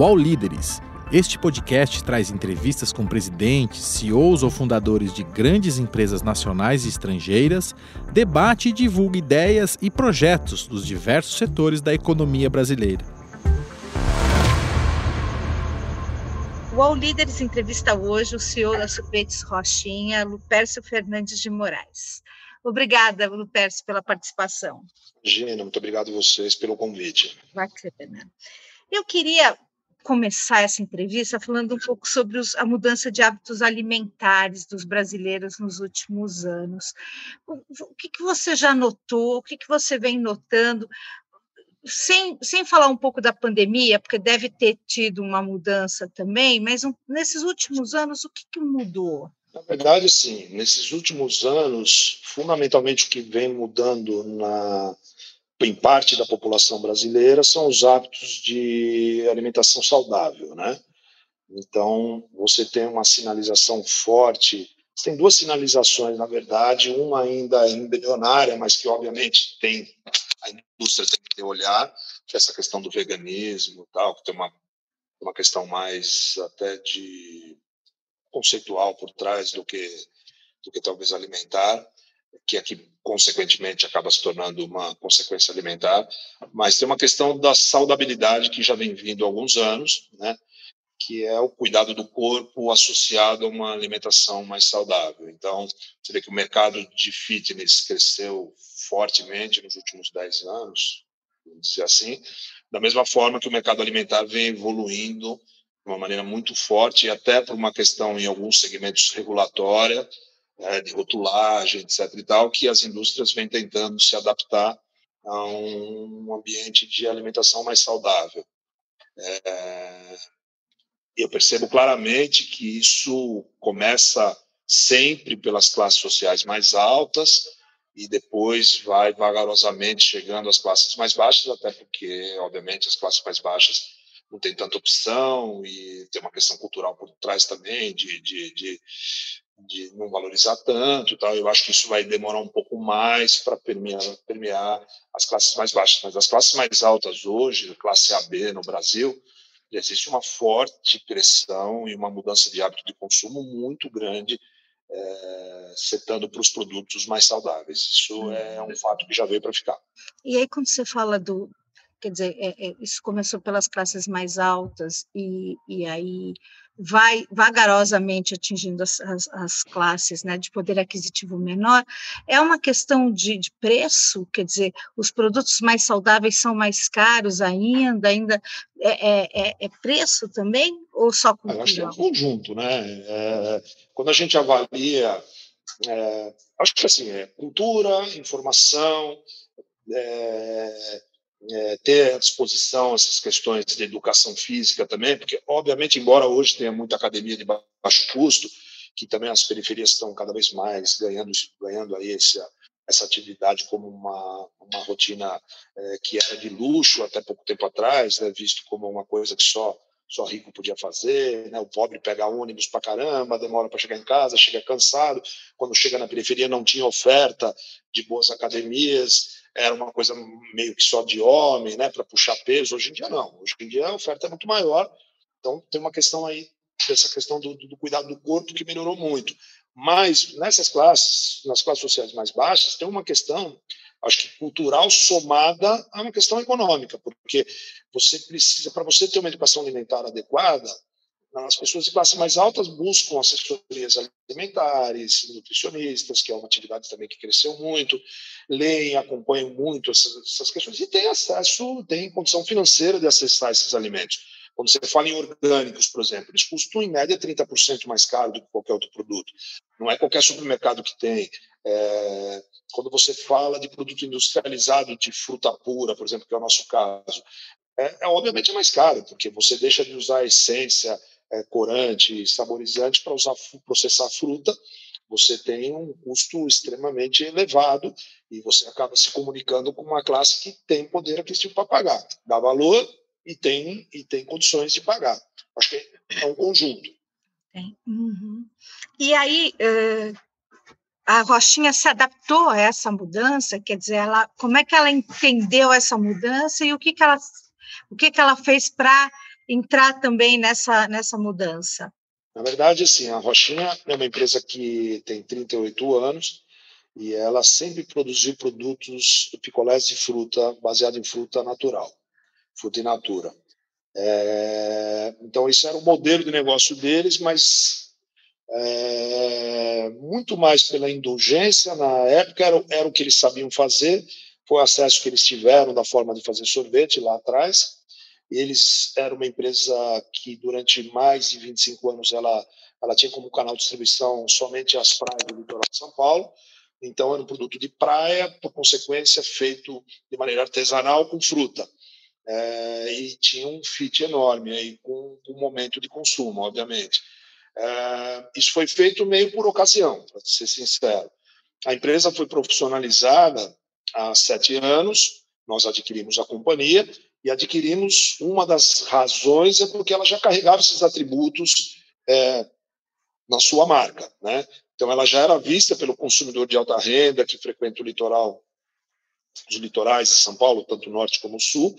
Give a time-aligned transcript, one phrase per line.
[0.00, 0.80] UOL Líderes.
[1.12, 7.74] Este podcast traz entrevistas com presidentes, CEOs ou fundadores de grandes empresas nacionais e estrangeiras,
[8.10, 13.04] debate e divulga ideias e projetos dos diversos setores da economia brasileira.
[16.72, 22.22] O UOL Líderes entrevista hoje o CEO da Supetes Rochinha, Lupércio Fernandes de Moraes.
[22.64, 24.80] Obrigada, Lupércio, pela participação.
[25.22, 27.36] Gina, muito obrigado a vocês pelo convite.
[27.54, 28.26] Bacana.
[28.90, 29.58] Eu queria
[30.02, 35.58] começar essa entrevista falando um pouco sobre os, a mudança de hábitos alimentares dos brasileiros
[35.58, 36.94] nos últimos anos.
[37.46, 39.36] O, o que, que, você já notou?
[39.36, 40.88] O que, que você vem notando?
[41.84, 46.84] Sem, sem falar um pouco da pandemia, porque deve ter tido uma mudança também, mas
[46.84, 49.30] um, nesses últimos anos, o que, que mudou?
[49.52, 50.48] Na verdade, sim.
[50.50, 54.94] Nesses últimos anos, fundamentalmente o que vem mudando na,
[55.60, 60.80] em parte da população brasileira são os hábitos de alimentação saudável, né?
[61.50, 64.70] Então, você tem uma sinalização forte,
[65.02, 69.88] tem duas sinalizações, na verdade, uma ainda embrionária, mas que obviamente tem
[70.42, 71.92] a indústria tem que ter olhar,
[72.26, 74.50] que é essa questão do veganismo, tal, que tem uma
[75.20, 77.58] uma questão mais até de
[78.30, 79.86] conceitual por trás do que
[80.64, 81.86] do que talvez alimentar,
[82.46, 86.06] que aqui consequentemente acaba se tornando uma consequência alimentar,
[86.52, 90.36] mas tem uma questão da saudabilidade que já vem vindo há alguns anos, né?
[91.00, 95.30] que é o cuidado do corpo associado a uma alimentação mais saudável.
[95.30, 95.66] Então,
[96.02, 98.54] você vê que o mercado de fitness cresceu
[98.88, 101.04] fortemente nos últimos 10 anos,
[101.46, 102.22] vamos dizer assim,
[102.70, 107.40] da mesma forma que o mercado alimentar vem evoluindo de uma maneira muito forte, até
[107.40, 110.06] por uma questão em alguns segmentos regulatória,
[110.60, 112.12] né, de rotulagem, etc.
[112.14, 114.78] e tal, que as indústrias vêm tentando se adaptar
[115.24, 118.44] a um ambiente de alimentação mais saudável.
[119.18, 120.16] É,
[121.16, 127.44] eu percebo claramente que isso começa sempre pelas classes sociais mais altas
[127.96, 133.40] e depois vai vagarosamente chegando às classes mais baixas, até porque, obviamente, as classes mais
[133.40, 133.80] baixas
[134.30, 138.80] não têm tanta opção e tem uma questão cultural por trás também de, de, de,
[139.66, 141.34] de não valorizar tanto, tal.
[141.36, 145.72] Eu acho que isso vai demorar um pouco mais para permear, permear as classes mais
[145.72, 149.20] baixas, mas as classes mais altas hoje, classe AB no Brasil,
[149.72, 154.38] existe uma forte pressão e uma mudança de hábito de consumo muito grande,
[154.90, 157.78] é, setando para os produtos mais saudáveis.
[157.78, 159.78] Isso é um fato que já veio para ficar.
[160.24, 161.48] E aí, quando você fala do,
[162.00, 166.34] quer dizer, é, é, isso começou pelas classes mais altas e, e aí
[166.82, 171.84] vai vagarosamente atingindo as, as, as, classes né, de poder aquisitivo menor,
[172.26, 177.42] é uma questão de, de, preço, quer dizer, os produtos mais saudáveis são mais caros
[177.42, 178.42] ainda, ainda
[178.80, 181.58] é, é, é, é preço também, ou só cultura?
[181.58, 182.82] Eu acho que é um conjunto, né?
[183.06, 183.62] É,
[183.92, 185.22] quando a gente avalia,
[185.86, 189.18] é, acho que assim, é cultura, informação,
[189.92, 191.02] é,
[191.48, 196.72] é, ter à disposição essas questões de educação física também, porque, obviamente, embora hoje tenha
[196.72, 198.48] muita academia de baixo custo,
[198.94, 202.46] que também as periferias estão cada vez mais ganhando, ganhando aí essa,
[202.88, 205.40] essa atividade como uma, uma rotina
[205.76, 209.42] é, que era de luxo até pouco tempo atrás, né, visto como uma coisa que
[209.42, 209.78] só
[210.10, 211.60] só rico podia fazer, né?
[211.60, 215.22] o pobre pega ônibus para caramba, demora para chegar em casa, chega cansado,
[215.56, 217.54] quando chega na periferia não tinha oferta
[217.94, 220.14] de boas academias, era uma coisa
[220.54, 222.76] meio que só de homem, né, para puxar peso.
[222.76, 223.38] Hoje em dia não.
[223.40, 224.90] Hoje em dia a oferta é muito maior.
[225.38, 226.48] Então tem uma questão aí
[226.88, 229.34] dessa questão do, do cuidado do corpo que melhorou muito.
[229.74, 233.60] Mas nessas classes, nas classes sociais mais baixas, tem uma questão,
[234.04, 237.46] acho que cultural somada a uma questão econômica, porque
[237.92, 240.68] você precisa, para você ter uma educação alimentar adequada,
[241.34, 243.96] as pessoas de classe mais altas buscam assessorias
[244.28, 248.00] alimentares, nutricionistas, que é uma atividade também que cresceu muito,
[248.48, 253.74] leem, acompanham muito essas, essas questões e têm acesso, têm condição financeira de acessar esses
[253.74, 254.40] alimentos.
[254.54, 258.40] Quando você fala em orgânicos, por exemplo, eles custam em média 30% mais caro do
[258.40, 259.32] que qualquer outro produto.
[259.78, 261.30] Não é qualquer supermercado que tem.
[261.64, 262.42] É,
[262.72, 266.66] quando você fala de produto industrializado de fruta pura, por exemplo, que é o nosso
[266.66, 267.22] caso,
[267.78, 271.00] é, é obviamente é mais caro, porque você deixa de usar a essência,
[271.32, 273.34] é, corante, saborizante para usar
[273.64, 274.56] processar fruta,
[275.08, 277.92] você tem um custo extremamente elevado
[278.30, 282.38] e você acaba se comunicando com uma classe que tem poder aquisitivo para pagar, dá
[282.38, 282.88] valor
[283.26, 285.20] e tem e tem condições de pagar.
[285.56, 285.90] Acho que
[286.22, 286.88] é um conjunto.
[287.86, 288.46] Uhum.
[288.98, 290.16] E aí uh,
[291.04, 295.72] a Rochinha se adaptou a essa mudança, quer dizer, ela, como é que ela entendeu
[295.72, 297.18] essa mudança e o que, que ela
[297.90, 299.10] o que, que ela fez para
[299.50, 301.92] entrar também nessa, nessa mudança?
[302.34, 306.44] Na verdade, assim, a Rochinha é uma empresa que tem 38 anos
[306.96, 311.92] e ela sempre produziu produtos picolés de fruta baseado em fruta natural,
[312.54, 313.34] fruta in natura.
[313.96, 317.90] É, então, isso era o modelo de negócio deles, mas
[318.48, 321.74] é, muito mais pela indulgência.
[321.74, 324.04] Na época, era, era o que eles sabiam fazer,
[324.46, 327.79] foi o acesso que eles tiveram da forma de fazer sorvete lá atrás.
[328.30, 329.74] Eles eram uma empresa
[330.12, 332.46] que, durante mais de 25 anos, ela,
[332.82, 336.30] ela tinha como canal de distribuição somente as praias do litoral de São Paulo.
[336.82, 341.68] Então, era um produto de praia, por consequência, feito de maneira artesanal com fruta
[342.26, 347.00] é, e tinha um fit enorme aí com, o momento de consumo, obviamente.
[347.56, 351.10] É, isso foi feito meio por ocasião, para ser sincero.
[351.66, 353.56] A empresa foi profissionalizada
[353.94, 356.88] há sete anos, nós adquirimos a companhia
[357.24, 361.76] e adquirimos uma das razões é porque ela já carregava esses atributos
[362.08, 362.48] é,
[363.28, 364.46] na sua marca, né?
[364.74, 368.42] Então ela já era vista pelo consumidor de alta renda que frequenta o litoral,
[369.50, 371.76] os litorais de São Paulo, tanto o norte como o sul,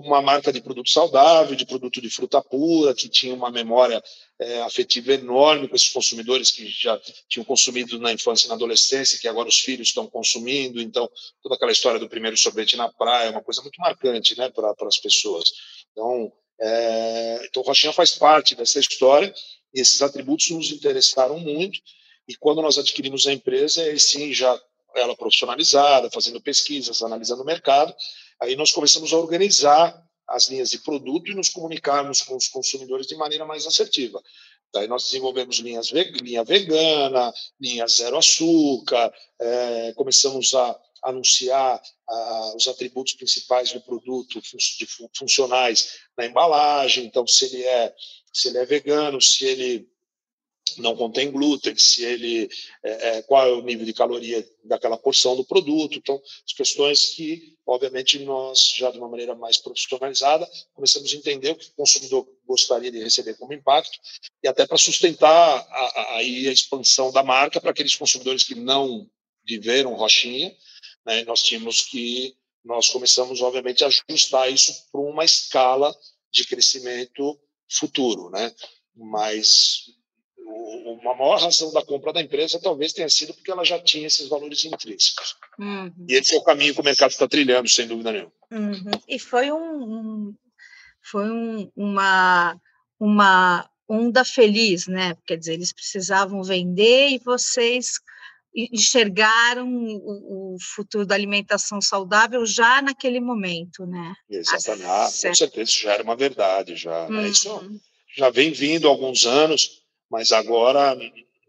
[0.00, 4.02] como uma marca de produto saudável, de produto de fruta pura, que tinha uma memória
[4.38, 9.18] é, afetiva enorme com esses consumidores que já tinham consumido na infância e na adolescência,
[9.18, 10.80] que agora os filhos estão consumindo.
[10.80, 11.08] Então,
[11.42, 14.74] toda aquela história do primeiro sorvete na praia é uma coisa muito marcante né, para
[14.82, 15.44] as pessoas.
[15.92, 19.32] Então, é, então, Rochinha faz parte dessa história
[19.74, 21.78] e esses atributos nos interessaram muito.
[22.28, 24.60] E quando nós adquirimos a empresa, aí sim já
[24.94, 27.94] ela profissionalizada, fazendo pesquisas, analisando o mercado,
[28.40, 33.06] Aí nós começamos a organizar as linhas de produto e nos comunicarmos com os consumidores
[33.06, 34.22] de maneira mais assertiva.
[34.74, 41.80] Daí nós desenvolvemos linhas linha vegana, linha zero açúcar, é, começamos a anunciar
[42.56, 44.86] os atributos principais do produto de
[45.16, 47.04] funcionais na embalagem.
[47.04, 47.94] Então, se ele é
[48.32, 49.88] se ele é vegano, se ele
[50.78, 52.50] não contém glúten, se ele
[52.82, 55.96] é, é, qual é o nível de caloria daquela porção do produto.
[55.96, 61.52] Então, as questões que, obviamente, nós já de uma maneira mais profissionalizada começamos a entender
[61.52, 63.98] o que o consumidor gostaria de receber como impacto
[64.42, 69.08] e até para sustentar a, a, a expansão da marca para aqueles consumidores que não
[69.44, 70.54] viveram rochinha,
[71.06, 71.24] né?
[71.24, 75.96] Nós tínhamos que nós começamos, obviamente, a ajustar isso para uma escala
[76.32, 78.52] de crescimento futuro, né?
[78.94, 79.84] Mas
[80.56, 84.28] uma maior razão da compra da empresa talvez tenha sido porque ela já tinha esses
[84.28, 85.36] valores intrínsecos.
[85.58, 86.06] Uhum.
[86.08, 88.32] E esse é o caminho que o mercado está trilhando, sem dúvida nenhuma.
[88.50, 88.90] Uhum.
[89.08, 90.34] E foi um,
[91.02, 92.58] foi um, uma
[92.98, 95.16] uma onda feliz, né?
[95.26, 98.00] Quer dizer, eles precisavam vender e vocês
[98.54, 104.14] enxergaram o, o futuro da alimentação saudável já naquele momento, né?
[104.30, 107.08] Exatamente, ah, com certeza isso já era uma verdade, já.
[107.08, 107.28] Né?
[107.28, 107.78] Isso uhum.
[108.16, 109.75] já vem vindo há alguns anos
[110.10, 110.96] mas agora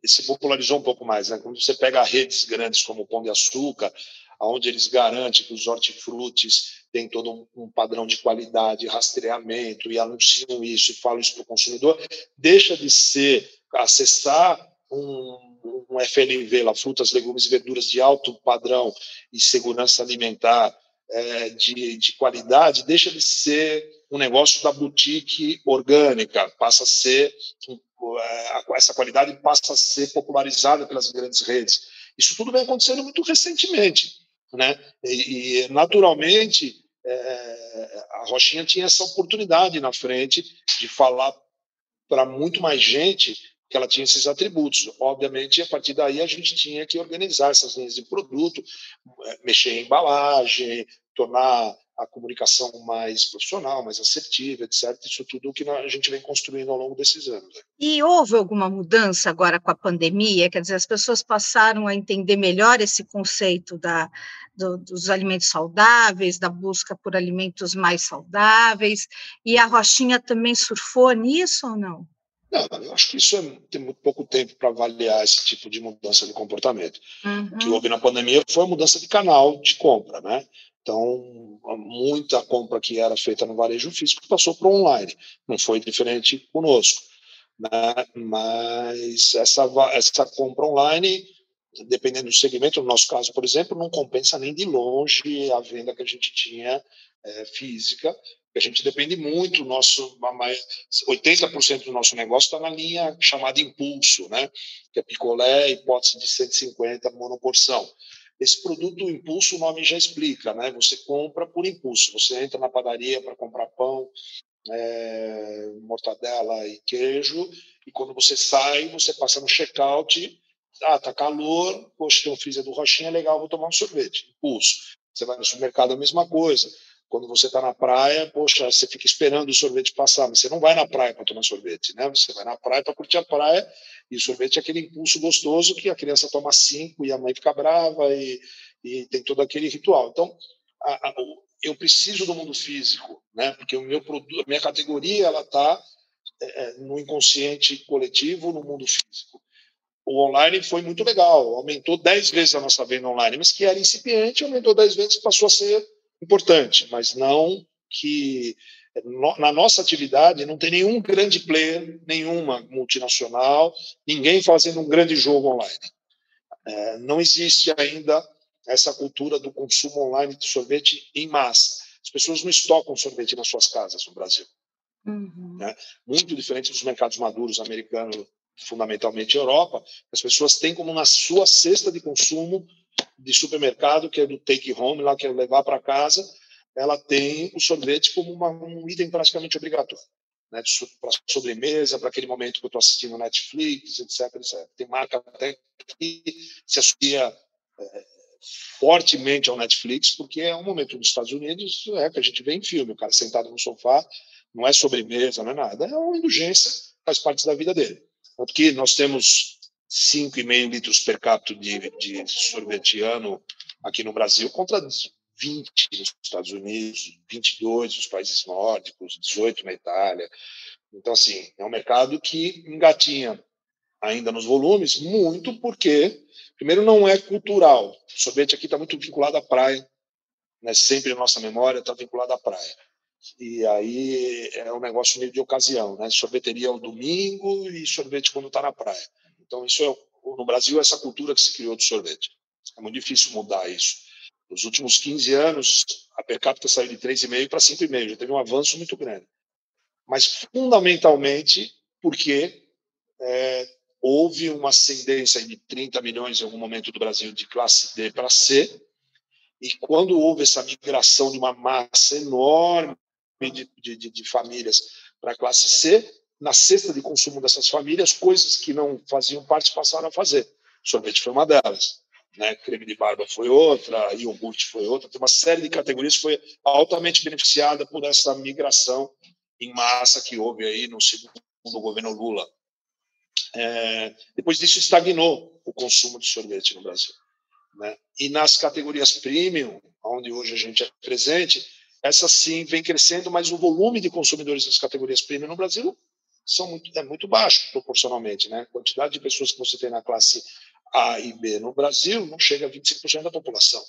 [0.06, 1.30] se popularizou um pouco mais.
[1.30, 1.38] Né?
[1.38, 3.92] Quando você pega redes grandes como o Pão de Açúcar,
[4.40, 10.64] onde eles garantem que os hortifrutis têm todo um, padrão de qualidade, rastreamento, e anunciam
[10.64, 12.00] isso e falam isso para o consumidor,
[12.38, 14.60] deixa de ser acessar
[14.92, 15.58] um,
[15.90, 18.94] um FLV, lá, frutas, legumes e verduras de alto padrão
[19.34, 20.76] e segurança alimentar
[21.10, 27.34] é, de, de qualidade, deixa de ser um negócio da boutique orgânica, passa a ser
[27.68, 27.80] um
[28.76, 31.88] essa qualidade passa a ser popularizada pelas grandes redes.
[32.18, 34.14] Isso tudo vem acontecendo muito recentemente,
[34.54, 34.80] né?
[35.04, 36.76] E, e naturalmente
[37.06, 40.44] é, a Rochinha tinha essa oportunidade na frente
[40.80, 41.34] de falar
[42.08, 43.36] para muito mais gente
[43.70, 44.90] que ela tinha esses atributos.
[45.00, 48.64] Obviamente, a partir daí a gente tinha que organizar essas linhas de produto,
[49.26, 54.96] é, mexer em embalagem, tornar a comunicação mais profissional, mais assertiva, etc.
[55.04, 57.56] Isso tudo que a gente vem construindo ao longo desses anos.
[57.56, 57.62] Né?
[57.80, 60.50] E houve alguma mudança agora com a pandemia?
[60.50, 64.10] Quer dizer, as pessoas passaram a entender melhor esse conceito da,
[64.56, 69.08] do, dos alimentos saudáveis, da busca por alimentos mais saudáveis,
[69.44, 72.08] e a Rochinha também surfou nisso ou não?
[72.50, 75.82] Não, eu acho que isso é, tem muito pouco tempo para avaliar esse tipo de
[75.82, 77.00] mudança de comportamento.
[77.26, 77.50] Uhum.
[77.54, 80.46] O que houve na pandemia foi a mudança de canal de compra, né?
[80.88, 85.14] Então, muita compra que era feita no varejo físico passou para o online.
[85.46, 87.04] Não foi diferente conosco.
[87.60, 87.70] Né?
[88.16, 91.28] Mas essa, essa compra online,
[91.90, 95.94] dependendo do segmento, no nosso caso, por exemplo, não compensa nem de longe a venda
[95.94, 96.82] que a gente tinha
[97.26, 98.16] é, física,
[98.56, 100.18] a gente depende muito, nosso
[101.10, 104.50] 80% do nosso negócio está na linha chamada impulso, né?
[104.94, 107.88] que é picolé, hipótese de 150 monoporção.
[108.40, 110.72] Esse produto impulso, o nome já explica, né?
[110.72, 112.12] Você compra por impulso.
[112.14, 114.10] Você entra na padaria para comprar pão,
[114.70, 117.50] é, mortadela e queijo,
[117.86, 120.40] e quando você sai, você passa no check-out,
[120.84, 124.98] ah, tá calor, poxa, tem um freezer do Rochinha, legal, vou tomar um sorvete, impulso.
[125.14, 126.70] Você vai no supermercado, a mesma coisa.
[127.10, 130.60] Quando você está na praia, poxa, você fica esperando o sorvete passar, mas você não
[130.60, 132.10] vai na praia para tomar sorvete, né?
[132.10, 133.66] Você vai na praia para curtir a praia
[134.12, 137.34] e o sorvete é aquele impulso gostoso que a criança toma cinco e a mãe
[137.34, 138.40] fica brava e,
[138.84, 140.10] e tem todo aquele ritual.
[140.10, 140.38] Então,
[140.84, 141.16] a, a,
[141.64, 143.54] eu preciso do mundo físico, né?
[143.54, 145.82] Porque o meu produto, minha categoria, ela está
[146.42, 149.42] é, é, no inconsciente coletivo, no mundo físico.
[150.06, 153.78] O online foi muito legal, aumentou dez vezes a nossa venda online, mas que era
[153.78, 155.86] incipiente, aumentou dez vezes, passou a ser
[156.22, 158.56] importante, mas não que
[159.38, 163.74] na nossa atividade não tem nenhum grande player, nenhuma multinacional,
[164.08, 165.80] ninguém fazendo um grande jogo online.
[166.66, 168.28] É, não existe ainda
[168.68, 171.82] essa cultura do consumo online de sorvete em massa.
[172.04, 174.46] As pessoas não estocam sorvete nas suas casas no Brasil.
[175.06, 175.58] Uhum.
[175.58, 175.76] Né?
[176.06, 178.26] Muito diferente dos mercados maduros americanos,
[178.58, 182.68] fundamentalmente Europa, as pessoas têm como na sua cesta de consumo
[183.18, 186.28] de supermercado, que é do take home, lá que é levar para casa,
[186.76, 190.04] ela tem o sorvete como uma, um item praticamente obrigatório.
[190.52, 190.62] Né,
[191.02, 194.66] para sobremesa, para aquele momento que eu estou assistindo Netflix, etc, etc.
[194.78, 195.58] Tem marca até
[196.00, 196.24] que
[196.66, 197.36] se associa
[197.80, 198.06] é,
[198.80, 202.54] fortemente ao Netflix, porque é um momento nos Estados Unidos é que a gente vê
[202.54, 204.08] em filme, o cara sentado no sofá,
[204.54, 206.72] não é sobremesa, não é nada, é uma indulgência,
[207.06, 208.02] faz parte da vida dele.
[208.38, 209.57] Porque nós temos
[209.90, 213.42] 5,5 litros per capita de, de sorvete ano
[213.84, 214.82] aqui no Brasil contra
[215.40, 220.30] 20 nos Estados Unidos, 22 nos países nórdicos, 18 na Itália.
[220.94, 223.42] Então, assim, é um mercado que engatinha
[224.02, 226.24] ainda nos volumes muito porque,
[226.56, 227.92] primeiro, não é cultural.
[227.92, 229.88] O sorvete aqui está muito vinculado à praia,
[230.62, 230.74] né?
[230.74, 232.76] sempre a nossa memória está vinculada à praia.
[233.40, 236.08] E aí é um negócio meio de ocasião, né?
[236.10, 239.10] Sorveteria ao domingo e sorvete quando está na praia.
[239.48, 239.88] Então, isso é,
[240.38, 242.32] no Brasil, essa cultura que se criou do sorvete.
[242.78, 243.96] É muito difícil mudar isso.
[244.50, 245.86] Nos últimos 15 anos,
[246.16, 249.28] a per capita saiu de 3,5 para 5,5, já teve um avanço muito grande.
[250.06, 252.64] Mas, fundamentalmente, porque
[253.20, 253.68] é,
[254.02, 258.30] houve uma ascendência de 30 milhões em algum momento do Brasil de classe D para
[258.30, 258.82] C,
[259.60, 262.96] e quando houve essa migração de uma massa enorme
[263.42, 264.82] de, de, de famílias
[265.20, 269.74] para a classe C, na cesta de consumo dessas famílias, coisas que não faziam parte
[269.74, 270.48] passaram a fazer.
[270.84, 272.02] Sorvete foi uma delas.
[272.38, 272.56] Né?
[272.56, 275.10] Creme de barba foi outra, iogurte foi outra.
[275.10, 279.12] Tem uma série de categorias que foi altamente beneficiada por essa migração
[279.60, 281.32] em massa que houve aí no segundo
[281.66, 282.48] governo Lula.
[283.56, 287.14] É, depois disso, estagnou o consumo de sorvete no Brasil.
[287.78, 287.98] Né?
[288.20, 291.66] E nas categorias premium, onde hoje a gente é presente,
[292.04, 295.98] essa sim vem crescendo, mas o volume de consumidores das categorias premium no Brasil
[296.48, 298.48] são muito, é muito baixo proporcionalmente.
[298.48, 298.62] Né?
[298.62, 300.42] A quantidade de pessoas que você tem na classe
[300.94, 303.84] A e B no Brasil não chega a 25% da população.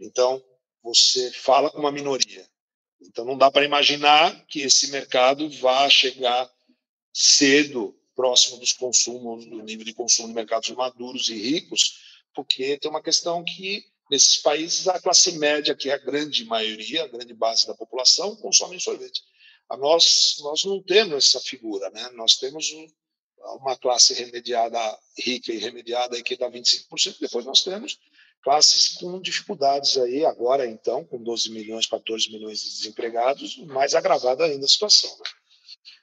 [0.00, 0.42] Então,
[0.82, 2.48] você fala com uma minoria.
[3.02, 6.50] Então, não dá para imaginar que esse mercado vá chegar
[7.12, 11.98] cedo próximo dos consumos, do nível de consumo de mercados maduros e ricos,
[12.34, 17.04] porque tem uma questão que nesses países a classe média, que é a grande maioria,
[17.04, 19.22] a grande base da população, consome sorvete
[19.76, 22.10] nós, nós não temos essa figura, né?
[22.14, 22.86] Nós temos um,
[23.60, 24.78] uma classe remediada,
[25.18, 27.98] rica e remediada aí que dá 25%, depois nós temos
[28.42, 34.44] classes com dificuldades aí, agora então, com 12 milhões, 14 milhões de desempregados, mais agravada
[34.44, 35.30] ainda a situação, né?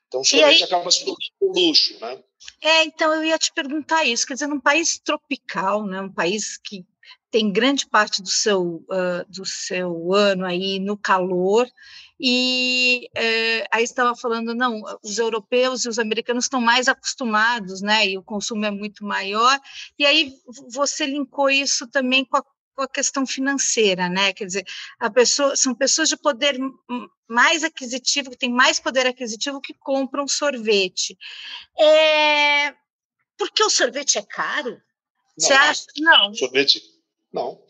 [0.08, 2.24] Então, somente acaba se tornando um luxo, né?
[2.62, 6.58] É, então eu ia te perguntar isso, quer dizer, num país tropical, né, um país
[6.58, 6.84] que
[7.32, 11.68] tem grande parte do seu, uh, do seu ano aí no calor,
[12.20, 18.08] e é, aí estava falando, não, os europeus e os americanos estão mais acostumados, né,
[18.08, 19.60] e o consumo é muito maior,
[19.98, 20.34] e aí
[20.70, 22.44] você linkou isso também com a,
[22.76, 24.66] com a questão financeira, né, quer dizer,
[25.00, 26.58] a pessoa, são pessoas de poder
[27.28, 31.16] mais aquisitivo, que têm mais poder aquisitivo que compram sorvete.
[31.80, 32.74] É,
[33.38, 34.72] porque o sorvete é caro?
[34.72, 34.80] Não,
[35.38, 35.86] você acha?
[36.00, 36.34] Não.
[36.34, 36.82] Sorvete
[37.32, 37.62] não.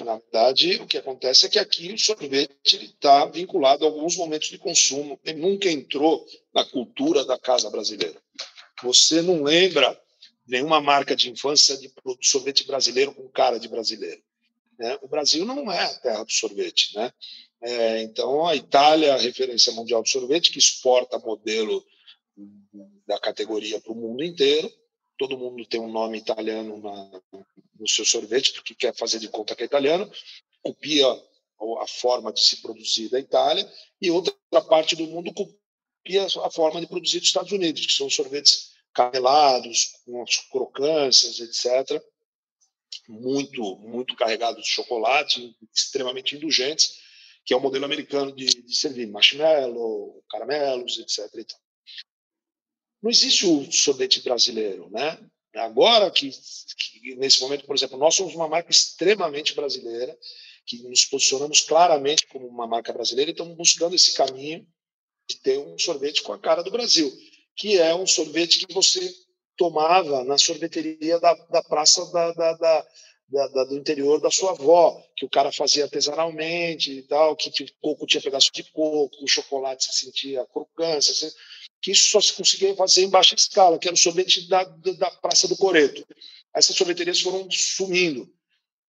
[0.00, 4.48] Na verdade, o que acontece é que aqui o sorvete está vinculado a alguns momentos
[4.48, 5.18] de consumo.
[5.24, 8.20] Ele nunca entrou na cultura da casa brasileira.
[8.82, 9.98] Você não lembra
[10.46, 11.90] nenhuma marca de infância de
[12.22, 14.22] sorvete brasileiro com cara de brasileiro.
[14.78, 14.98] Né?
[15.02, 16.94] O Brasil não é a terra do sorvete.
[16.94, 17.12] Né?
[17.62, 21.84] É, então, a Itália a referência mundial do sorvete, que exporta modelo
[23.06, 24.70] da categoria para o mundo inteiro.
[25.18, 27.22] Todo mundo tem um nome italiano na,
[27.78, 30.10] no seu sorvete, porque quer fazer de conta que é italiano,
[30.62, 33.70] copia a forma de se produzir da Itália,
[34.00, 34.34] e outra
[34.68, 39.96] parte do mundo copia a forma de produzir dos Estados Unidos, que são sorvetes camelados,
[40.04, 42.02] com crocâncias, etc.
[43.08, 46.98] Muito, muito carregados de chocolate, extremamente indulgentes,
[47.44, 51.46] que é o modelo americano de, de servir marshmallow, caramelos, etc.
[53.06, 55.16] Não existe o sorvete brasileiro, né?
[55.54, 60.18] Agora que, que, nesse momento, por exemplo, nós somos uma marca extremamente brasileira,
[60.66, 64.66] que nos posicionamos claramente como uma marca brasileira e estamos buscando esse caminho
[65.30, 67.08] de ter um sorvete com a cara do Brasil,
[67.54, 69.08] que é um sorvete que você
[69.56, 72.86] tomava na sorveteria da, da praça da, da, da,
[73.28, 77.66] da, do interior da sua avó, que o cara fazia artesanalmente e tal, que o
[77.80, 81.14] coco tinha pedaço de coco, o chocolate se sentia crocância,
[81.86, 85.08] que isso só se conseguia fazer em baixa escala, que era o sorvete da, da
[85.08, 86.04] Praça do Coreto.
[86.52, 88.28] Essas sorveterias foram sumindo.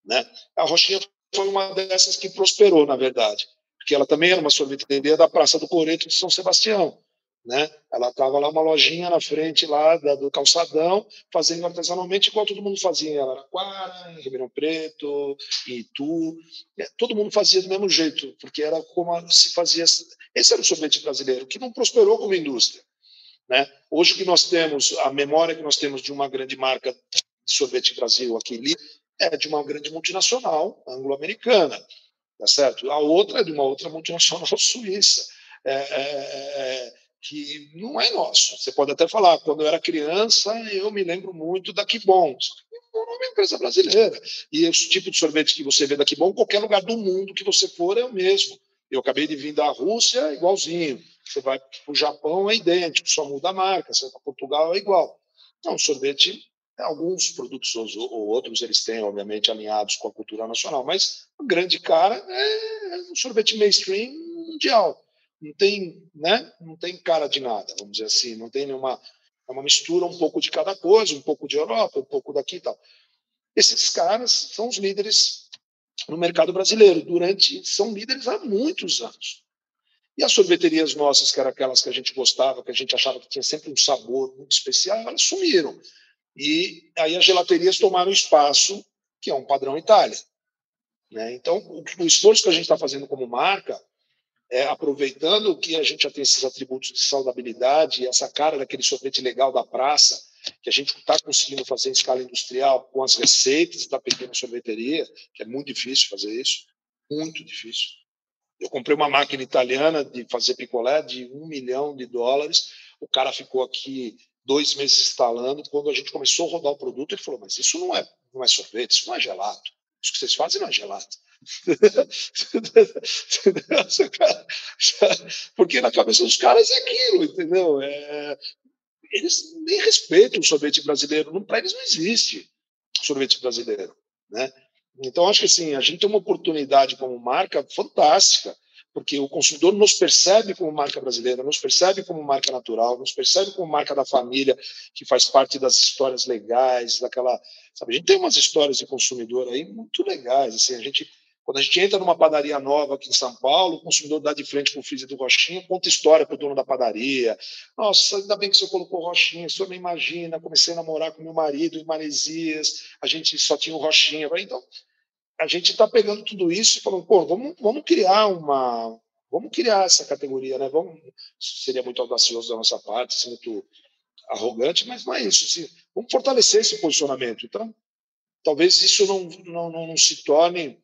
[0.03, 0.27] Né?
[0.55, 0.99] A Rochinha
[1.31, 5.59] foi uma dessas que prosperou, na verdade, porque ela também era uma sorveteria da Praça
[5.59, 6.97] do Coreto de São Sebastião.
[7.45, 7.69] Né?
[7.93, 12.63] Ela estava lá uma lojinha na frente lá da, do calçadão, fazendo artesanalmente igual todo
[12.63, 15.37] mundo fazia em Araraquara, em Ribeirão Preto,
[15.67, 16.35] em Itu.
[16.79, 19.85] É, todo mundo fazia do mesmo jeito, porque era como se fazia.
[20.33, 22.83] Esse era o sorvete brasileiro, que não prosperou como indústria.
[23.49, 23.69] Né?
[23.89, 27.95] Hoje que nós temos, a memória que nós temos de uma grande marca de sorvete
[27.95, 28.75] Brasil aqui,
[29.19, 31.77] é de uma grande multinacional anglo-americana,
[32.37, 32.91] tá certo?
[32.91, 35.25] A outra é de uma outra multinacional suíça,
[35.65, 38.57] é, é, é, que não é nosso.
[38.57, 42.37] Você pode até falar, quando eu era criança, eu me lembro muito da Kibon.
[42.37, 44.19] é uma empresa brasileira.
[44.51, 47.43] E o tipo de sorvete que você vê da Kibon, qualquer lugar do mundo que
[47.43, 48.59] você for é o mesmo.
[48.89, 51.01] Eu acabei de vir da Rússia, igualzinho.
[51.31, 53.93] Você vai para o Japão, é idêntico, só muda a marca.
[53.93, 55.19] Você vai para Portugal, é igual.
[55.59, 56.43] Então, sorvete,
[56.77, 61.79] alguns produtos ou outros, eles têm, obviamente, alinhados com a cultura nacional, mas a grande
[61.79, 64.11] cara é um sorvete mainstream
[64.47, 65.03] mundial.
[65.41, 66.51] Não tem, né?
[66.59, 68.35] não tem cara de nada, vamos dizer assim.
[68.35, 68.99] Não tem nenhuma.
[69.47, 72.57] É uma mistura um pouco de cada coisa, um pouco de Europa, um pouco daqui
[72.57, 72.77] e tal.
[73.55, 75.49] Esses caras são os líderes
[76.07, 77.01] no mercado brasileiro.
[77.03, 79.43] Durante são líderes há muitos anos.
[80.17, 83.19] E as sorveterias nossas, que eram aquelas que a gente gostava, que a gente achava
[83.19, 85.79] que tinha sempre um sabor muito especial, elas sumiram.
[86.35, 88.83] E aí as gelaterias tomaram espaço,
[89.21, 90.17] que é um padrão Itália.
[91.11, 91.33] Né?
[91.35, 93.79] Então, o, o esforço que a gente está fazendo como marca
[94.49, 99.21] é, aproveitando que a gente já tem esses atributos de saudabilidade, essa cara daquele sorvete
[99.21, 100.19] legal da praça,
[100.61, 105.05] que a gente está conseguindo fazer em escala industrial com as receitas da pequena sorveteria,
[105.33, 106.65] que é muito difícil fazer isso,
[107.11, 107.89] muito difícil.
[108.59, 112.69] Eu comprei uma máquina italiana de fazer picolé de um milhão de dólares.
[112.99, 115.63] O cara ficou aqui dois meses instalando.
[115.69, 118.43] Quando a gente começou a rodar o produto, ele falou: Mas isso não é, não
[118.43, 119.71] é sorvete, isso não é gelato.
[120.01, 121.17] Isso que vocês fazem não é gelato.
[125.55, 127.81] Porque na cabeça dos caras é aquilo, entendeu?
[127.81, 128.37] É...
[129.11, 131.39] Eles nem respeitam o sorvete brasileiro.
[131.45, 132.49] Para eles não existe
[133.03, 133.95] sorvete brasileiro.
[134.29, 134.51] Né?
[135.03, 138.55] Então, acho que assim, a gente tem uma oportunidade como marca fantástica,
[138.93, 143.51] porque o consumidor nos percebe como marca brasileira, nos percebe como marca natural, nos percebe
[143.51, 144.57] como marca da família,
[144.95, 147.39] que faz parte das histórias legais, daquela.
[147.75, 150.55] Sabe, a gente tem umas histórias de consumidor aí muito legais.
[150.55, 151.07] Assim, a gente,
[151.47, 154.43] quando a gente entra numa padaria nova aqui em São Paulo, o consumidor dá de
[154.43, 157.39] frente com o freezer do Rochinha, conta história para o dono da padaria.
[157.77, 161.13] Nossa, ainda bem que o senhor colocou Rochinha, o senhor não imagina, comecei a namorar
[161.13, 164.29] com meu marido em Maresias, a gente só tinha o Rochinha.
[164.39, 164.61] Então,
[165.39, 168.99] a gente está pegando tudo isso e falando, pô, vamos, vamos criar uma.
[169.31, 170.67] Vamos criar essa categoria, né?
[170.67, 170.99] Vamos,
[171.39, 173.65] seria muito audacioso da nossa parte, assim, muito
[174.31, 175.45] arrogante, mas não é isso.
[175.45, 177.45] Assim, vamos fortalecer esse posicionamento.
[177.45, 177.73] Então,
[178.43, 180.77] talvez isso não, não, não se torne,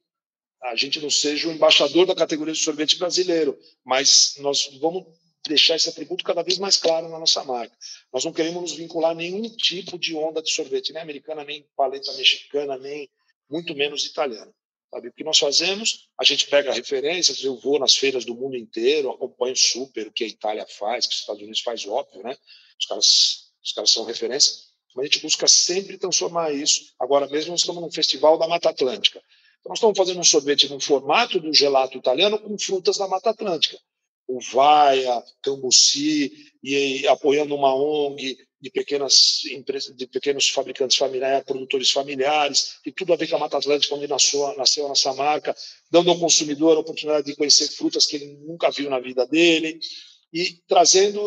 [0.64, 5.06] a gente não seja o embaixador da categoria de sorvete brasileiro, mas nós vamos
[5.46, 7.76] deixar esse atributo cada vez mais claro na nossa marca.
[8.14, 11.68] Nós não queremos nos vincular a nenhum tipo de onda de sorvete, nem americana, nem
[11.76, 13.10] paleta mexicana, nem
[13.50, 14.54] muito menos italiano.
[14.90, 15.10] Sabe?
[15.10, 16.08] O que nós fazemos?
[16.18, 20.24] A gente pega referências, eu vou nas feiras do mundo inteiro, acompanho super o que
[20.24, 22.38] a Itália faz, que os Estados Unidos faz, óbvio, né?
[22.80, 24.54] Os caras, os caras são referência,
[24.96, 26.94] mas a gente busca sempre transformar isso.
[27.00, 29.22] Agora mesmo nós estamos num festival da Mata Atlântica.
[29.66, 33.80] Nós estamos fazendo um sorvete no formato do gelato italiano com frutas da Mata Atlântica.
[34.28, 36.32] Uvaia, Cambuci,
[36.64, 43.12] e apoiando uma ONG, de pequenas empresas, de pequenos fabricantes familiares, produtores familiares, e tudo
[43.12, 45.54] a ver com a Mata Atlântica, onde nasceu, nasceu a nossa marca,
[45.92, 49.78] dando ao consumidor a oportunidade de conhecer frutas que ele nunca viu na vida dele,
[50.32, 51.22] e trazendo.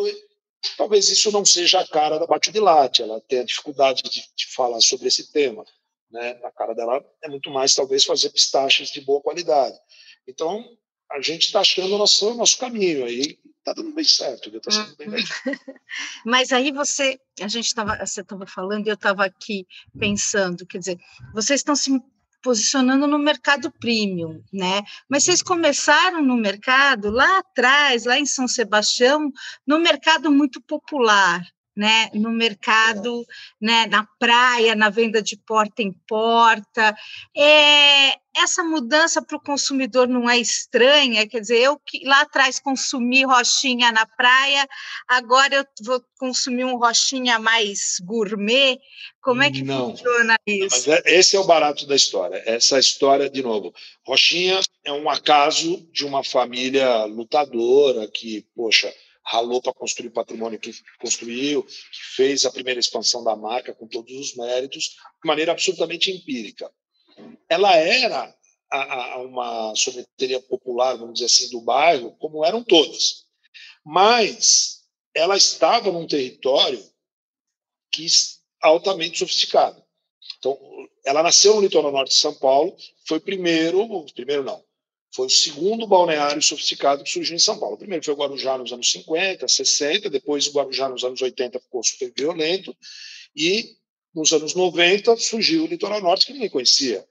[0.75, 4.47] Talvez isso não seja a cara da Bate de Latte, ela tem dificuldade de, de
[4.47, 5.63] falar sobre esse tema.
[6.11, 6.39] Né?
[6.43, 9.77] A cara dela é muito mais, talvez, fazer pistaches de boa qualidade.
[10.27, 10.63] Então,
[11.11, 14.95] a gente está achando o nosso, nosso caminho aí está dando bem certo, está sendo
[14.95, 15.27] bem legal.
[16.25, 19.67] Mas aí você, a gente estava, você estava falando e eu estava aqui
[19.99, 20.97] pensando, quer dizer,
[21.33, 21.91] vocês estão se
[22.41, 24.81] posicionando no mercado premium, né?
[25.09, 29.31] Mas vocês começaram no mercado lá atrás, lá em São Sebastião,
[29.65, 31.41] no mercado muito popular,
[31.77, 33.23] né, no mercado,
[33.61, 36.97] né, na praia, na venda de porta em porta.
[37.35, 41.27] É, essa mudança para o consumidor não é estranha?
[41.27, 44.67] Quer dizer, eu que lá atrás consumi rochinha na praia,
[45.07, 48.79] agora eu vou consumir um rochinha mais gourmet.
[49.21, 50.69] Como é que não, funciona isso?
[50.71, 52.41] Mas é, esse é o barato da história.
[52.45, 53.71] Essa história, de novo,
[54.05, 58.91] rochinha é um acaso de uma família lutadora que, poxa,
[59.27, 63.87] ralou para construir o patrimônio que construiu, que fez a primeira expansão da marca com
[63.87, 64.83] todos os méritos,
[65.21, 66.71] de maneira absolutamente empírica.
[67.49, 68.33] Ela era
[68.71, 73.25] a, a uma sorveteria popular, vamos dizer assim, do bairro, como eram todas.
[73.85, 76.83] Mas ela estava num território
[77.91, 78.05] que
[78.61, 79.83] altamente sofisticado.
[80.37, 80.57] Então,
[81.05, 82.75] ela nasceu no litoral norte de São Paulo,
[83.07, 84.63] foi primeiro, primeiro não,
[85.13, 87.75] foi o segundo balneário sofisticado que surgiu em São Paulo.
[87.75, 91.59] O primeiro foi o Guarujá nos anos 50, 60, depois o Guarujá nos anos 80
[91.59, 92.75] ficou super violento,
[93.35, 93.75] e
[94.13, 97.07] nos anos 90 surgiu o litoral norte que ninguém conhecia.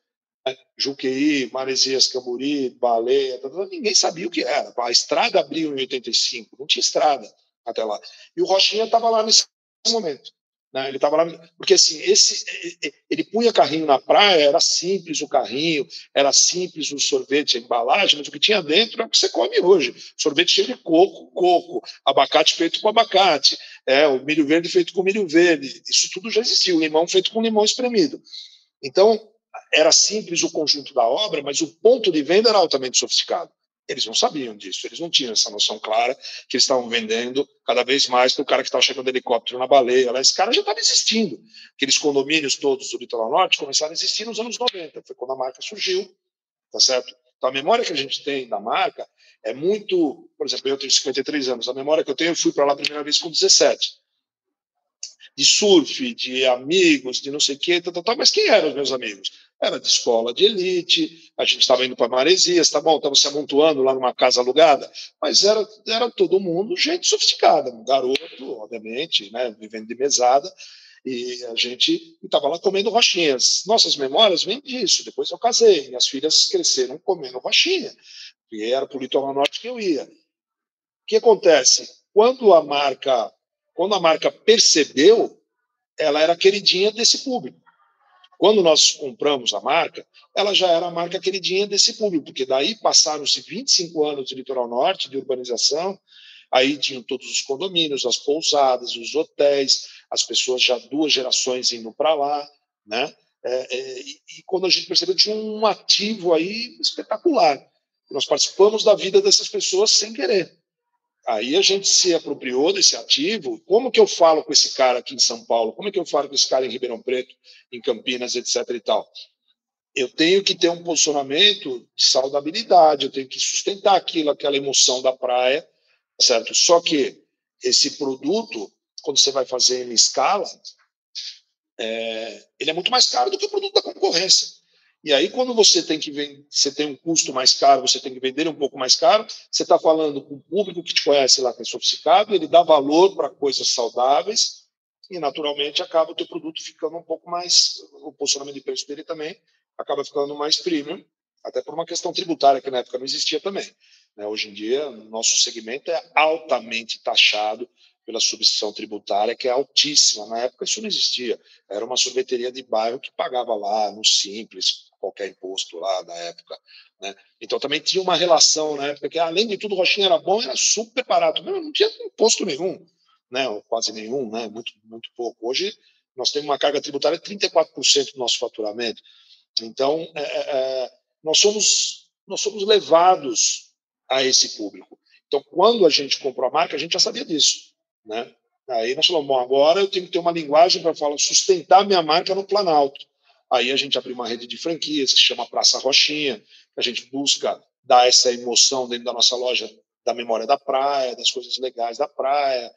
[0.47, 0.57] Né?
[0.77, 4.73] Juqueí, Maresias, Camburi, Baleia, ninguém sabia o que era.
[4.77, 7.27] A estrada abriu em 85, não tinha estrada
[7.65, 8.01] até lá.
[8.37, 9.47] E o Rochinha estava lá nesse
[9.89, 10.36] momento.
[10.77, 10.89] Né?
[10.89, 12.45] Ele estava lá, porque assim, esse,
[13.09, 18.19] ele punha carrinho na praia, era simples o carrinho, era simples o sorvete, a embalagem,
[18.19, 19.95] mas o que tinha dentro é o que você come hoje.
[20.19, 25.03] Sorvete cheio de coco, coco, abacate feito com abacate, é, o milho verde feito com
[25.03, 28.21] milho verde, isso tudo já existia, o limão feito com limão espremido.
[28.83, 29.19] Então,
[29.73, 33.51] era simples o conjunto da obra, mas o ponto de venda era altamente sofisticado.
[33.89, 36.15] Eles não sabiam disso, eles não tinham essa noção clara
[36.49, 39.59] que eles estavam vendendo cada vez mais para o cara que estava chegando de helicóptero
[39.59, 40.11] na baleia.
[40.19, 41.41] Esse cara já estava existindo.
[41.77, 45.37] Aqueles condomínios todos do litoral norte começaram a existir nos anos 90, foi quando a
[45.37, 46.13] marca surgiu,
[46.73, 47.15] tá certo?
[47.37, 49.07] Então a memória que a gente tem da marca
[49.45, 52.53] é muito, por exemplo, eu tenho 53 anos, a memória que eu tenho, eu fui
[52.53, 54.01] para lá a primeira vez com 17
[55.37, 58.75] de surf, de amigos, de não sei o quê, tal, tal, mas quem eram os
[58.75, 59.31] meus amigos?
[59.61, 63.27] Era de escola de elite, a gente estava indo para Maresias, tá bom, estava se
[63.27, 64.91] amontoando lá numa casa alugada,
[65.21, 70.53] mas era, era todo mundo gente sofisticada, um garoto, obviamente, né, vivendo de mesada,
[71.07, 73.63] e a gente estava lá comendo rochinhas.
[73.65, 75.05] Nossas memórias vêm disso.
[75.05, 77.95] Depois eu casei, minhas filhas cresceram comendo rochinha,
[78.51, 80.03] e era para o litoral norte que eu ia.
[80.03, 80.09] O
[81.07, 81.89] que acontece?
[82.13, 83.33] Quando a marca,
[83.73, 85.41] quando a marca percebeu,
[85.99, 87.66] ela era queridinha desse público.
[88.39, 92.75] Quando nós compramos a marca, ela já era a marca queridinha desse público, porque daí
[92.77, 95.99] passaram-se 25 anos de litoral norte, de urbanização,
[96.53, 101.93] aí tinham todos os condomínios, as pousadas, os hotéis, as pessoas já duas gerações indo
[101.93, 102.49] para lá,
[102.87, 103.15] né?
[103.45, 107.65] É, é, e, e, quando a gente percebeu, tinha um ativo aí espetacular.
[108.11, 110.53] Nós participamos da vida dessas pessoas sem querer.
[111.27, 113.61] Aí a gente se apropriou desse ativo.
[113.67, 115.73] Como que eu falo com esse cara aqui em São Paulo?
[115.73, 117.35] Como é que eu falo com esse cara em Ribeirão Preto,
[117.73, 118.69] em Campinas, etc.
[118.71, 119.11] e tal?
[119.93, 125.03] Eu tenho que ter um posicionamento de saudabilidade, eu tenho que sustentar aquilo, aquela emoção
[125.03, 125.67] da praia,
[126.21, 126.55] certo?
[126.55, 127.21] Só que
[127.63, 128.71] esse produto,
[129.03, 130.47] quando você vai fazer em escala,
[131.79, 134.49] é, ele é muito mais caro do que o produto da concorrência.
[135.07, 138.13] E aí, quando você tem que vender, você tem um custo mais caro, você tem
[138.13, 141.41] que vender um pouco mais caro, você está falando com o público que te conhece
[141.41, 144.65] lá, que é sofisticado, ele dá valor para coisas saudáveis
[145.09, 149.05] e, naturalmente, acaba o teu produto ficando um pouco mais, o posicionamento de preço dele
[149.05, 149.41] também
[149.79, 151.05] acaba ficando mais premium,
[151.45, 153.71] até por uma questão tributária que na época não existia também.
[154.17, 154.27] Né?
[154.27, 157.69] Hoje em dia, nosso segmento é altamente taxado
[158.07, 160.27] pela substituição tributária, que é altíssima.
[160.27, 161.39] Na época isso não existia.
[161.69, 166.57] Era uma sorveteria de bairro que pagava lá, no simples, qualquer imposto lá da época.
[167.01, 167.15] Né?
[167.41, 170.41] Então também tinha uma relação na época que, além de tudo, o Rochinha era bom,
[170.41, 171.43] era super barato.
[171.43, 172.87] Não, não tinha imposto nenhum,
[173.29, 173.49] né?
[173.49, 174.47] ou quase nenhum, né?
[174.47, 175.51] muito, muito pouco.
[175.51, 175.77] Hoje
[176.17, 179.03] nós temos uma carga tributária de 34% do nosso faturamento.
[179.61, 180.93] Então, é, é, é,
[181.25, 183.73] nós, somos, nós somos levados
[184.09, 184.99] a esse público.
[185.27, 187.75] Então, quando a gente comprou a marca, a gente já sabia disso.
[188.07, 188.33] Né?
[188.69, 192.03] Aí nós falamos, bom, agora eu tenho que ter uma linguagem para falar sustentar minha
[192.03, 193.05] marca no Planalto.
[193.51, 196.83] Aí a gente abriu uma rede de franquias que se chama Praça Rochinha, que a
[196.83, 199.71] gente busca dar essa emoção dentro da nossa loja
[200.05, 202.73] da memória da praia, das coisas legais da praia.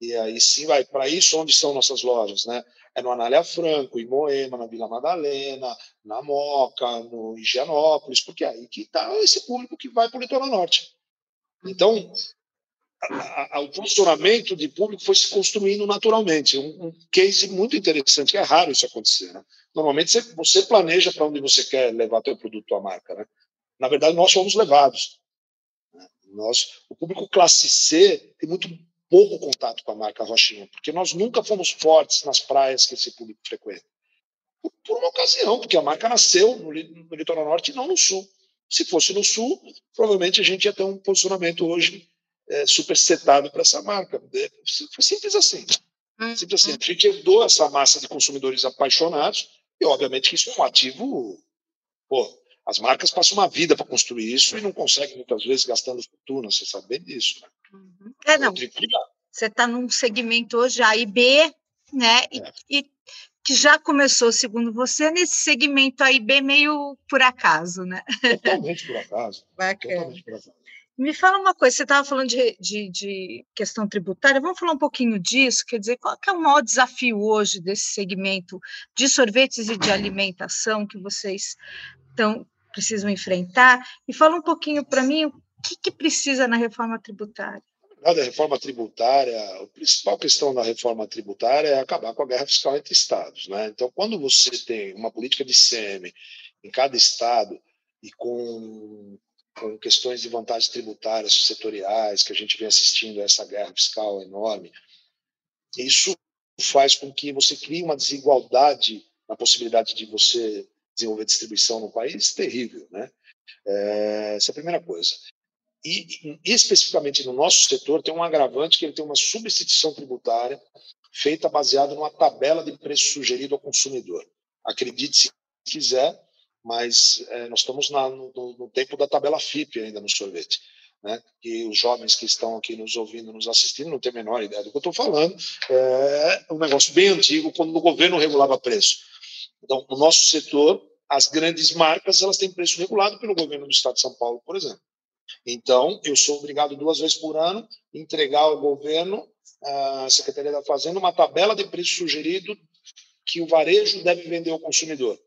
[0.00, 2.64] E aí sim vai para isso onde são nossas lojas, né?
[2.94, 8.48] É no Anália Franco, em Moema, na Vila Madalena, na Moca, no Higienópolis, porque é
[8.48, 10.94] aí que está esse público que vai para o litoral norte.
[11.66, 12.12] Então,
[13.10, 16.58] a, a, o posicionamento de público foi se construindo naturalmente.
[16.58, 19.32] Um, um case muito interessante, que é raro isso acontecer.
[19.32, 19.44] Né?
[19.74, 23.14] Normalmente você, você planeja para onde você quer levar seu produto, a marca.
[23.14, 23.26] Né?
[23.78, 25.20] Na verdade, nós fomos levados.
[25.92, 26.06] Né?
[26.32, 28.68] Nós, o público classe C tem muito
[29.10, 33.12] pouco contato com a marca Rochinha, porque nós nunca fomos fortes nas praias que esse
[33.12, 33.84] público frequenta.
[34.62, 37.96] Por, por uma ocasião, porque a marca nasceu no, no litoral norte e não no
[37.96, 38.26] sul.
[38.68, 39.60] Se fosse no sul,
[39.94, 42.08] provavelmente a gente ia ter um posicionamento hoje
[42.48, 44.22] é, super setado para essa marca.
[44.34, 44.50] É,
[44.92, 45.64] foi simples assim.
[46.36, 46.72] Simples assim.
[46.72, 46.78] Hum.
[46.80, 49.48] A gente herdou essa massa de consumidores apaixonados
[49.80, 51.38] e, obviamente, que isso é um ativo.
[52.08, 56.02] Pô, as marcas passam uma vida para construir isso e não conseguem, muitas vezes, gastando
[56.02, 56.50] fortuna.
[56.50, 57.40] Você sabe bem disso.
[57.40, 57.48] Né?
[57.72, 58.14] Uhum.
[58.26, 58.54] É, não.
[59.30, 61.52] Você está num segmento hoje A e B,
[61.92, 62.24] né?
[62.30, 62.52] E, é.
[62.70, 62.90] e,
[63.42, 68.02] que já começou, segundo você, nesse segmento A e B meio por acaso, né?
[68.22, 69.44] Totalmente por acaso.
[69.54, 69.94] Bacana.
[69.94, 70.52] Totalmente por acaso.
[70.96, 74.78] Me fala uma coisa, você estava falando de, de, de, questão tributária, vamos falar um
[74.78, 78.60] pouquinho disso, quer dizer, qual é o maior desafio hoje desse segmento
[78.96, 81.56] de sorvetes e de alimentação que vocês
[82.14, 83.84] tão, precisam enfrentar?
[84.06, 85.32] E fala um pouquinho para mim o
[85.64, 87.62] que, que precisa na reforma tributária.
[88.00, 92.76] Na reforma tributária, a principal questão da reforma tributária é acabar com a guerra fiscal
[92.76, 93.48] entre estados.
[93.48, 93.66] Né?
[93.66, 96.14] Então, quando você tem uma política de CM
[96.62, 97.58] em cada estado
[98.00, 99.18] e com
[99.56, 104.20] com questões de vantagens tributárias setoriais, que a gente vem assistindo a essa guerra fiscal
[104.22, 104.72] enorme,
[105.76, 106.16] isso
[106.60, 112.32] faz com que você crie uma desigualdade na possibilidade de você desenvolver distribuição no país
[112.32, 113.10] terrível, né?
[113.66, 115.14] É, essa é a primeira coisa.
[115.84, 120.60] E, e, especificamente no nosso setor tem um agravante que ele tem uma substituição tributária
[121.12, 124.26] feita baseada numa tabela de preço sugerido ao consumidor.
[124.64, 125.30] Acredite se
[125.64, 126.23] quiser,
[126.64, 130.60] mas é, nós estamos na, no, no, tempo da tabela FIP ainda no sorvete.
[131.02, 131.22] Né?
[131.42, 134.62] E os jovens que estão aqui nos ouvindo, nos assistindo, não têm a menor ideia
[134.64, 135.36] do que eu estou falando.
[135.68, 139.00] É um negócio bem antigo, quando o governo regulava preço.
[139.62, 143.94] Então, no nosso setor, as grandes marcas elas têm preço regulado pelo governo do Estado
[143.94, 144.80] de São Paulo, por exemplo.
[145.46, 149.26] Então, eu sou obrigado duas vezes por ano entregar ao governo,
[149.62, 152.56] à Secretaria da Fazenda, uma tabela de preço sugerido
[153.26, 155.18] que o varejo deve vender ao consumidor.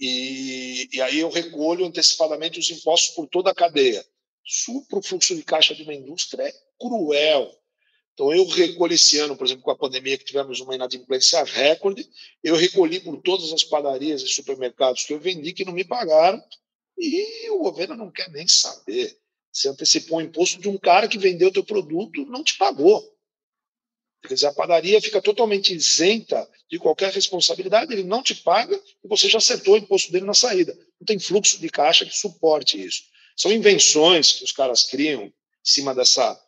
[0.00, 4.04] E, e aí eu recolho antecipadamente os impostos por toda a cadeia.
[4.46, 7.52] Isso para o fluxo de caixa de uma indústria é cruel.
[8.14, 12.08] Então, eu recolho esse ano, por exemplo, com a pandemia, que tivemos uma inadimplência recorde,
[12.42, 16.42] eu recolhi por todas as padarias e supermercados que eu vendi que não me pagaram,
[16.98, 19.16] e o governo não quer nem saber.
[19.52, 23.08] Você antecipou o imposto de um cara que vendeu teu produto não te pagou.
[24.22, 29.08] Quer dizer, a padaria fica totalmente isenta de qualquer responsabilidade, ele não te paga e
[29.08, 30.76] você já acertou o imposto dele na saída.
[31.00, 33.04] Não tem fluxo de caixa que suporte isso.
[33.36, 36.38] São invenções que os caras criam em cima dessa,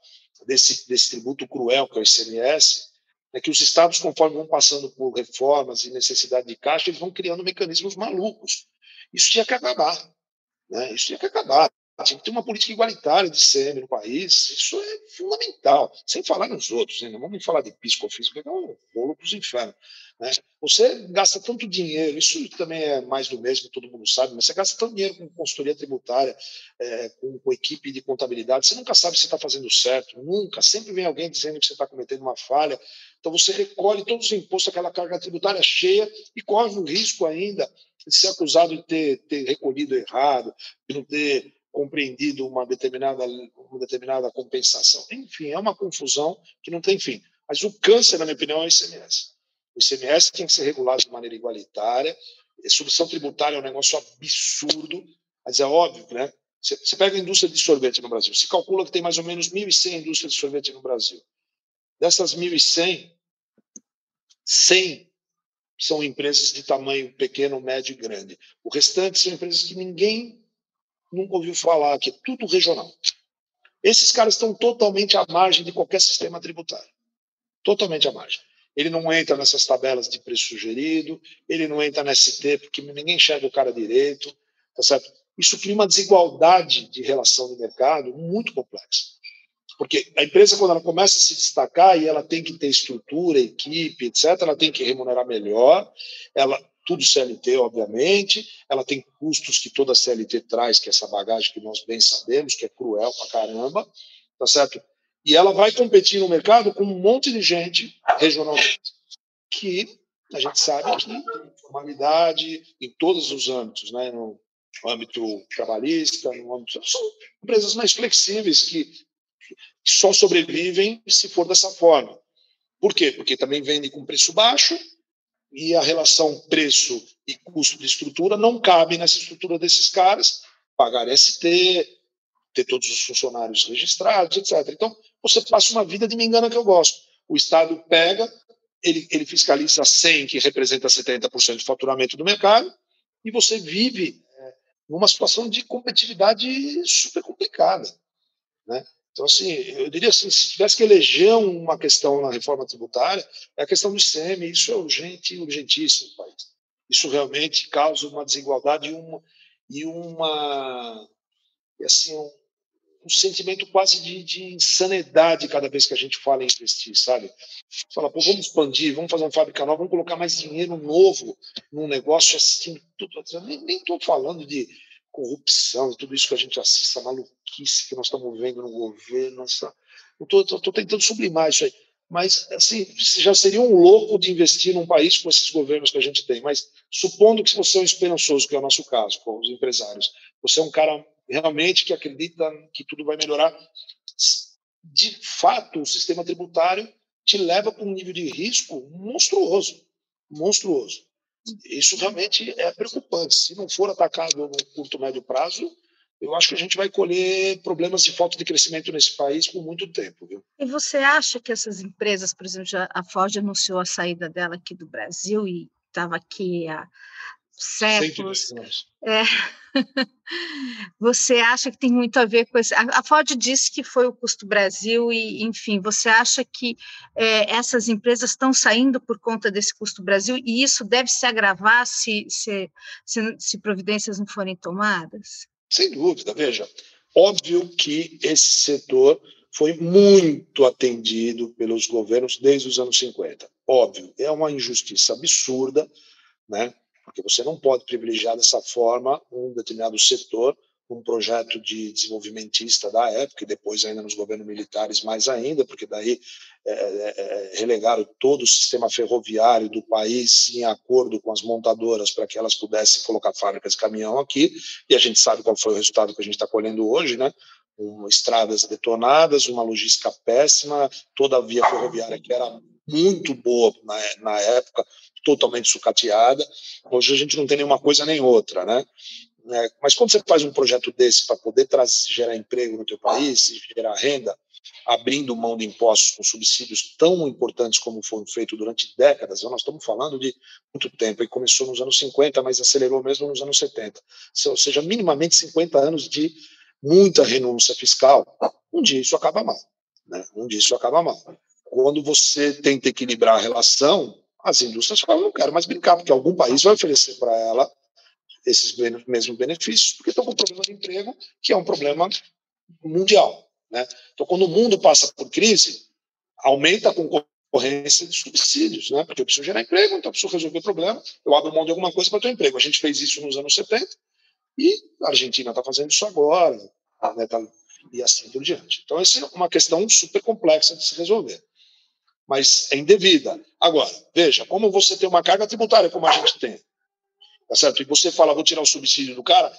[0.47, 2.91] desse, desse tributo cruel que é o ICMS,
[3.33, 7.13] é que os estados, conforme vão passando por reformas e necessidade de caixa, eles vão
[7.13, 8.67] criando mecanismos malucos.
[9.13, 10.13] Isso tinha que acabar.
[10.69, 10.93] Né?
[10.93, 11.71] Isso tinha que acabar.
[12.05, 15.93] Tinha que ter uma política igualitária de CM no país, isso é fundamental.
[16.07, 17.09] Sem falar nos outros, né?
[17.09, 19.75] não vamos falar de piscofis, porque é um bolo para os infernos.
[20.19, 20.31] Né?
[20.61, 24.53] Você gasta tanto dinheiro, isso também é mais do mesmo, todo mundo sabe, mas você
[24.53, 26.37] gasta tanto dinheiro com consultoria tributária,
[26.79, 30.61] é, com, com, equipe de contabilidade, você nunca sabe se está fazendo certo, nunca.
[30.61, 32.79] Sempre vem alguém dizendo que você está cometendo uma falha.
[33.19, 37.71] Então você recolhe todos os impostos, aquela carga tributária cheia e corre o risco ainda
[38.07, 40.55] de ser acusado de ter, ter recolhido errado,
[40.89, 45.05] de não ter compreendido uma determinada, uma determinada compensação.
[45.11, 47.23] Enfim, é uma confusão que não tem fim.
[47.49, 49.31] Mas o câncer, na minha opinião, é o ICMS.
[49.75, 52.13] O ICMS tem que ser regulado de maneira igualitária.
[52.13, 55.05] A substituição tributária é um negócio absurdo,
[55.45, 56.33] mas é óbvio, né?
[56.61, 59.49] Você pega a indústria de sorvete no Brasil, se calcula que tem mais ou menos
[59.49, 61.21] 1.100 indústrias de sorvete no Brasil.
[61.99, 63.11] Dessas 1.100,
[64.45, 65.11] 100
[65.79, 68.39] são empresas de tamanho pequeno, médio e grande.
[68.63, 70.40] O restante são empresas que ninguém
[71.13, 72.91] nunca ouviu falar, que é tudo regional.
[73.83, 76.89] Esses caras estão totalmente à margem de qualquer sistema tributário.
[77.63, 78.41] Totalmente à margem.
[78.77, 83.17] Ele não entra nessas tabelas de preço sugerido, ele não entra na ST, porque ninguém
[83.17, 84.35] enxerga o cara direito,
[84.77, 85.13] tá certo?
[85.37, 89.21] Isso cria uma desigualdade de relação de mercado muito complexa.
[89.79, 93.39] Porque a empresa, quando ela começa a se destacar e ela tem que ter estrutura,
[93.39, 95.91] equipe, etc., ela tem que remunerar melhor,
[96.35, 101.53] ela tudo CLT, obviamente, ela tem custos que toda CLT traz, que é essa bagagem
[101.55, 103.89] que nós bem sabemos, que é cruel pra caramba,
[104.37, 104.83] tá certo?
[105.25, 108.81] E ela vai competir no mercado com um monte de gente regionalmente,
[109.53, 110.01] que
[110.35, 111.25] a gente sabe que tem
[111.63, 114.11] formalidade em todos os âmbitos, né?
[114.11, 114.41] no
[114.85, 115.23] âmbito
[115.55, 116.81] trabalhista, no âmbito...
[116.85, 117.01] são
[117.45, 119.07] empresas mais flexíveis que
[119.85, 122.19] só sobrevivem se for dessa forma.
[122.81, 123.13] Por quê?
[123.13, 124.77] Porque também vendem com preço baixo
[125.53, 130.43] e a relação preço e custo de estrutura não cabe nessa estrutura desses caras,
[130.77, 131.43] pagar ST,
[132.55, 134.69] ter todos os funcionários registrados, etc.
[134.69, 137.01] Então, você passa uma vida de me engana que eu gosto.
[137.29, 138.33] O Estado pega,
[138.83, 142.73] ele, ele fiscaliza 100, que representa 70% do faturamento do mercado,
[143.25, 144.55] e você vive é,
[144.89, 147.89] numa situação de competitividade super complicada.
[148.67, 148.85] Né?
[149.13, 153.65] Então, assim, eu diria assim, se tivesse que eleger uma questão na reforma tributária, é
[153.65, 156.51] a questão do ICM, isso é urgente urgentíssimo no país.
[156.89, 159.23] Isso realmente causa uma desigualdade e uma,
[159.69, 161.09] e uma
[161.85, 162.31] assim, um,
[163.07, 167.33] um sentimento quase de, de, insanidade cada vez que a gente fala em investir, sabe?
[167.95, 171.37] Fala, pô, vamos expandir, vamos fazer uma fábrica nova, vamos colocar mais dinheiro novo
[171.73, 173.23] num negócio assim, tudo.
[173.43, 174.69] Nem estou falando de
[175.21, 179.43] corrupção, tudo isso que a gente assiste, essa maluquice que nós estamos vendo no governo.
[179.43, 179.73] Essa...
[180.21, 181.75] Estou tentando sublimar isso aí.
[182.09, 186.03] Mas, assim, já seria um louco de investir num país com esses governos que a
[186.03, 186.41] gente tem.
[186.41, 190.11] Mas, supondo que você é um esperançoso, que é o nosso caso, com os empresários,
[190.43, 193.57] você é um cara realmente que acredita que tudo vai melhorar,
[194.83, 196.93] de fato, o sistema tributário
[197.25, 199.81] te leva para um nível de risco monstruoso.
[200.29, 201.05] Monstruoso.
[201.65, 203.35] Isso realmente é preocupante.
[203.35, 205.71] Se não for atacado no curto médio prazo,
[206.21, 209.65] eu acho que a gente vai colher problemas de falta de crescimento nesse país por
[209.65, 210.27] muito tempo.
[210.27, 210.45] Viu?
[210.59, 214.75] E você acha que essas empresas, por exemplo, a Ford anunciou a saída dela aqui
[214.75, 216.87] do Brasil e estava aqui há
[217.61, 218.53] séculos.
[219.05, 219.23] É.
[220.99, 222.75] Você acha que tem muito a ver com isso?
[222.75, 226.77] A Ford disse que foi o custo Brasil e, enfim, você acha que
[227.17, 231.87] é, essas empresas estão saindo por conta desse custo Brasil e isso deve se agravar
[231.87, 232.71] se, se,
[233.05, 235.47] se, se providências não forem tomadas?
[235.69, 236.69] Sem dúvida, veja.
[237.15, 239.21] Óbvio que esse setor
[239.53, 243.49] foi muito atendido pelos governos desde os anos 50.
[243.67, 245.91] Óbvio, é uma injustiça absurda,
[246.49, 246.73] né?
[247.11, 250.57] Porque você não pode privilegiar dessa forma um determinado setor,
[250.89, 255.87] um projeto de desenvolvimentista da época, e depois ainda nos governos militares mais ainda, porque
[255.87, 256.19] daí
[256.67, 262.11] é, é, é, relegaram todo o sistema ferroviário do país em acordo com as montadoras
[262.11, 264.53] para que elas pudessem colocar fábricas de caminhão aqui,
[264.89, 267.33] e a gente sabe qual foi o resultado que a gente está colhendo hoje, né?
[267.79, 273.95] Um, estradas detonadas, uma logística péssima, toda a via ferroviária que era muito boa na,
[274.21, 274.85] na época,
[275.25, 276.47] totalmente sucateada.
[276.91, 278.85] Hoje a gente não tem nenhuma coisa nem outra, né?
[279.53, 282.99] É, mas quando você faz um projeto desse para poder trazer, gerar emprego no teu
[282.99, 284.37] país gerar renda,
[284.87, 289.85] abrindo mão de impostos com subsídios tão importantes como foram feitos durante décadas, nós estamos
[289.85, 290.35] falando de
[290.75, 294.01] muito tempo, e começou nos anos 50, mas acelerou mesmo nos anos 70.
[294.47, 296.33] Ou seja, minimamente 50 anos de
[296.83, 298.27] muita renúncia fiscal.
[298.73, 299.59] Um dia isso acaba mal.
[300.07, 300.25] Né?
[300.35, 301.19] Um dia isso acaba mal.
[301.65, 306.35] Quando você tenta equilibrar a relação, as indústrias falam, não quero mais brincar, porque algum
[306.35, 307.71] país vai oferecer para ela
[308.47, 308.77] esses
[309.07, 312.09] mesmos benefícios, porque estão com problema de emprego, que é um problema
[312.83, 313.49] mundial.
[313.71, 313.87] Né?
[314.15, 315.87] Então, quando o mundo passa por crise,
[316.39, 319.05] aumenta a concorrência de subsídios, né?
[319.05, 321.71] porque eu preciso gerar emprego, então eu preciso resolver o problema, eu abro mão de
[321.71, 322.57] alguma coisa para ter emprego.
[322.57, 323.87] A gente fez isso nos anos 70
[324.59, 326.57] e a Argentina está fazendo isso agora,
[327.17, 327.27] né?
[327.27, 327.41] tá,
[327.93, 328.83] e assim por diante.
[328.85, 331.43] Então, essa é uma questão super complexa de se resolver
[332.31, 333.41] mas é indevida.
[333.59, 336.61] Agora, veja, como você tem uma carga tributária como a gente tem,
[337.49, 337.83] tá certo?
[337.83, 339.53] E você fala, vou tirar o subsídio do cara,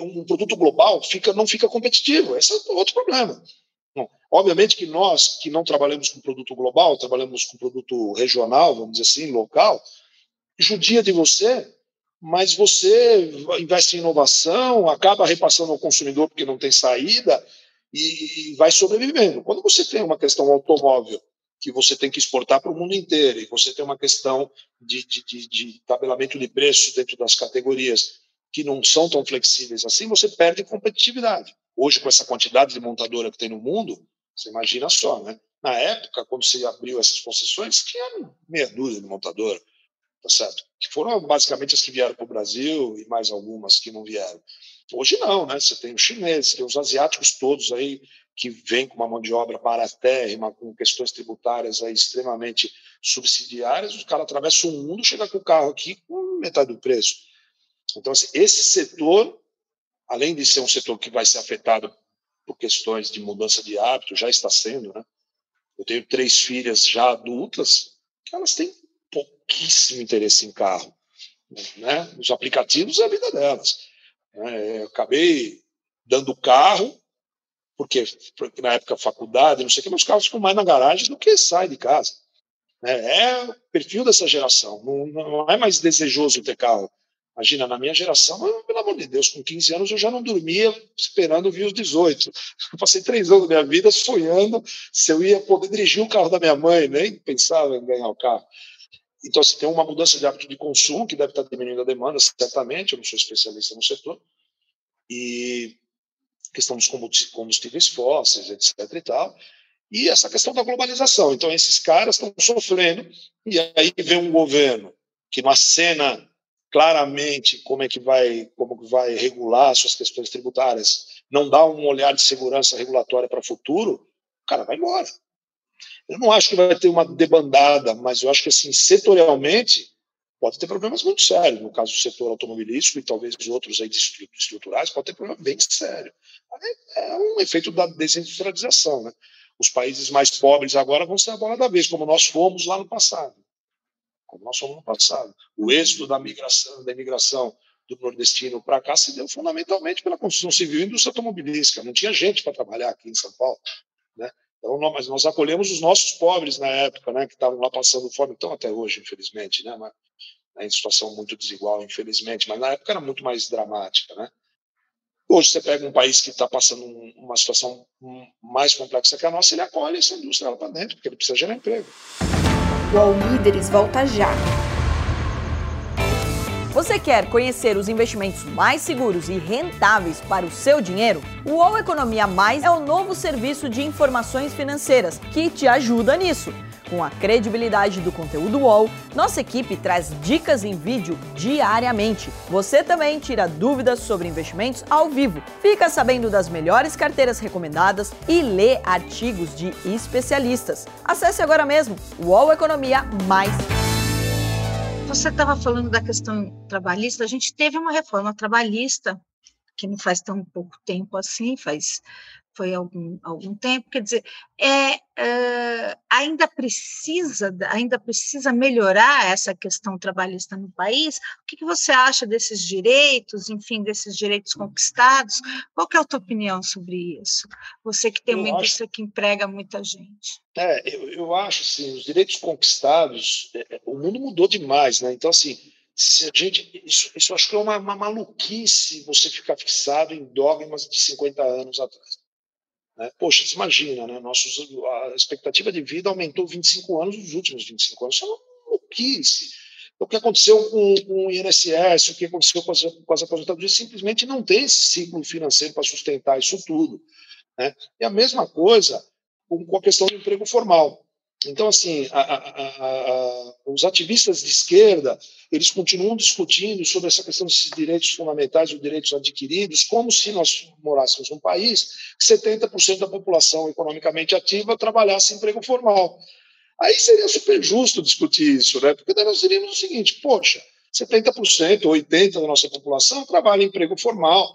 [0.00, 2.36] um produto global fica, não fica competitivo.
[2.36, 3.40] Esse é outro problema.
[3.94, 8.98] Bom, obviamente que nós, que não trabalhamos com produto global, trabalhamos com produto regional, vamos
[8.98, 9.80] dizer assim, local,
[10.58, 11.72] judia de você,
[12.20, 17.46] mas você investe em inovação, acaba repassando ao consumidor porque não tem saída
[17.94, 19.44] e, e vai sobrevivendo.
[19.44, 21.22] Quando você tem uma questão automóvel
[21.60, 25.04] que você tem que exportar para o mundo inteiro, e você tem uma questão de,
[25.04, 28.20] de, de, de tabelamento de preços dentro das categorias
[28.52, 31.54] que não são tão flexíveis assim, você perde competitividade.
[31.76, 35.38] Hoje, com essa quantidade de montadora que tem no mundo, você imagina só, né?
[35.62, 39.60] Na época, quando se abriu essas concessões, tinha meia dúzia de montadora,
[40.22, 40.64] tá certo?
[40.80, 44.42] Que foram basicamente as que vieram para o Brasil e mais algumas que não vieram.
[44.92, 45.60] Hoje não, né?
[45.60, 48.00] Você tem os chineses, tem os asiáticos todos aí
[48.40, 52.72] que vem com uma mão de obra paratérrima, com questões tributárias aí extremamente
[53.02, 57.16] subsidiárias, o cara atravessa o mundo, chega com o carro aqui com metade do preço.
[57.94, 59.38] Então, assim, esse setor,
[60.08, 61.94] além de ser um setor que vai ser afetado
[62.46, 65.04] por questões de mudança de hábito, já está sendo, né?
[65.76, 68.74] Eu tenho três filhas já adultas que elas têm
[69.10, 70.94] pouquíssimo interesse em carro,
[71.76, 72.10] né?
[72.18, 73.76] Os aplicativos é a vida delas.
[74.32, 74.78] Né?
[74.78, 75.60] Eu acabei
[76.06, 76.99] dando carro
[77.86, 81.16] porque, na época faculdade, não sei o que, meus carros ficam mais na garagem do
[81.16, 82.12] que saem de casa.
[82.84, 84.82] É, é o perfil dessa geração.
[84.84, 86.90] Não, não, é mais desejoso ter carro.
[87.34, 90.74] Imagina, na minha geração, pelo amor de Deus, com 15 anos eu já não dormia
[90.96, 92.30] esperando vir os 18.
[92.72, 94.62] Eu passei três anos da minha vida sonhando
[94.92, 98.16] se eu ia poder dirigir o carro da minha mãe, nem pensava em ganhar o
[98.16, 98.44] carro.
[99.24, 102.18] Então, assim, tem uma mudança de hábito de consumo que deve estar diminuindo a demanda,
[102.18, 102.92] certamente.
[102.92, 104.20] Eu não sou especialista no setor.
[105.08, 105.76] E
[106.52, 108.92] questão dos combustíveis fósseis, etc.
[108.94, 109.36] e tal.
[109.90, 111.32] E essa questão da globalização.
[111.32, 113.08] Então, esses caras estão sofrendo,
[113.44, 114.92] e aí vem um governo
[115.30, 116.28] que não acena
[116.70, 121.84] claramente como é que vai, como que vai regular suas questões tributárias, não dá um
[121.86, 125.08] olhar de segurança regulatória para o futuro, o cara vai embora.
[126.08, 129.90] Eu não acho que vai ter uma debandada, mas eu acho que assim, setorialmente,
[130.40, 131.60] pode ter problemas muito sérios.
[131.60, 133.90] No caso do setor automobilístico e talvez outros aí
[134.32, 136.12] estruturais, pode ter problema bem sério.
[136.96, 139.02] É um efeito da desindustrialização.
[139.04, 139.12] Né?
[139.58, 142.78] Os países mais pobres agora vão ser a bola da vez, como nós fomos lá
[142.78, 143.34] no passado.
[144.26, 145.34] Como nós fomos no passado.
[145.56, 147.54] O êxito da migração, da imigração
[147.88, 151.82] do nordestino para cá se deu fundamentalmente pela construção civil e indústria automobilística.
[151.82, 153.58] Não tinha gente para trabalhar aqui em São Paulo.
[154.16, 154.30] Né?
[154.62, 158.34] Então, mas nós acolhemos os nossos pobres na época, né, que estavam lá passando fome,
[158.34, 159.92] então até hoje, infelizmente, né, mas,
[160.54, 164.28] né, em situação muito desigual, infelizmente, mas na época era muito mais dramática, né.
[165.28, 166.84] Hoje você pega um país que está passando
[167.16, 167.86] uma situação
[168.42, 171.38] mais complexa que a nossa, ele acolhe essa indústria lá para dentro, porque ele precisa
[171.38, 171.86] gerar emprego.
[172.92, 174.30] O All Líderes volta já.
[176.80, 181.20] Você quer conhecer os investimentos mais seguros e rentáveis para o seu dinheiro?
[181.44, 186.54] O UOL Economia Mais é o novo serviço de informações financeiras que te ajuda nisso.
[186.88, 192.30] Com a credibilidade do conteúdo UOL, nossa equipe traz dicas em vídeo diariamente.
[192.48, 198.40] Você também tira dúvidas sobre investimentos ao vivo, fica sabendo das melhores carteiras recomendadas e
[198.40, 200.86] lê artigos de especialistas.
[201.04, 203.52] Acesse agora mesmo o UOL Economia Mais
[205.10, 209.20] você estava falando da questão trabalhista, a gente teve uma reforma trabalhista
[209.76, 212.00] que não faz tão pouco tempo assim, faz
[212.60, 214.22] foi algum, algum tempo, quer dizer,
[214.60, 221.16] é, é, ainda precisa ainda precisa melhorar essa questão trabalhista no país.
[221.16, 225.40] O que, que, você acha desses direitos, enfim, desses direitos conquistados?
[225.74, 227.48] Qual é a tua opinião sobre isso?
[227.82, 230.42] Você que tem eu uma acho, indústria que emprega muita gente.
[230.54, 235.14] É, eu, eu acho assim, os direitos conquistados, é, é o mundo mudou demais, né?
[235.14, 235.58] Então assim
[236.02, 240.24] se a gente, isso, isso acho que é uma, uma maluquice você ficar fixado em
[240.24, 242.19] dogmas de 50 anos atrás.
[243.00, 243.10] Né?
[243.18, 244.20] Poxa, imagina, né?
[244.20, 244.68] Nossos,
[245.08, 248.16] a expectativa de vida aumentou 25 anos nos últimos 25 anos.
[248.16, 249.48] Isso é uma maluquice.
[249.98, 253.72] O que aconteceu com, com o INSS, o que aconteceu com as, com as aposentadorias,
[253.72, 257.02] simplesmente não tem esse ciclo financeiro para sustentar isso tudo.
[257.58, 257.74] Né?
[257.98, 259.02] E a mesma coisa
[259.48, 261.04] com a questão do emprego formal.
[261.46, 265.18] Então, assim, a, a, a, os ativistas de esquerda,
[265.50, 270.68] eles continuam discutindo sobre essa questão desses direitos fundamentais, os direitos adquiridos, como se nós
[270.82, 276.18] morássemos num país que 70% da população economicamente ativa trabalhasse em emprego formal.
[276.78, 278.94] Aí seria super justo discutir isso, né?
[278.94, 280.62] porque daí nós diríamos o seguinte, poxa,
[280.94, 284.54] 70%, 80% da nossa população trabalha em emprego formal,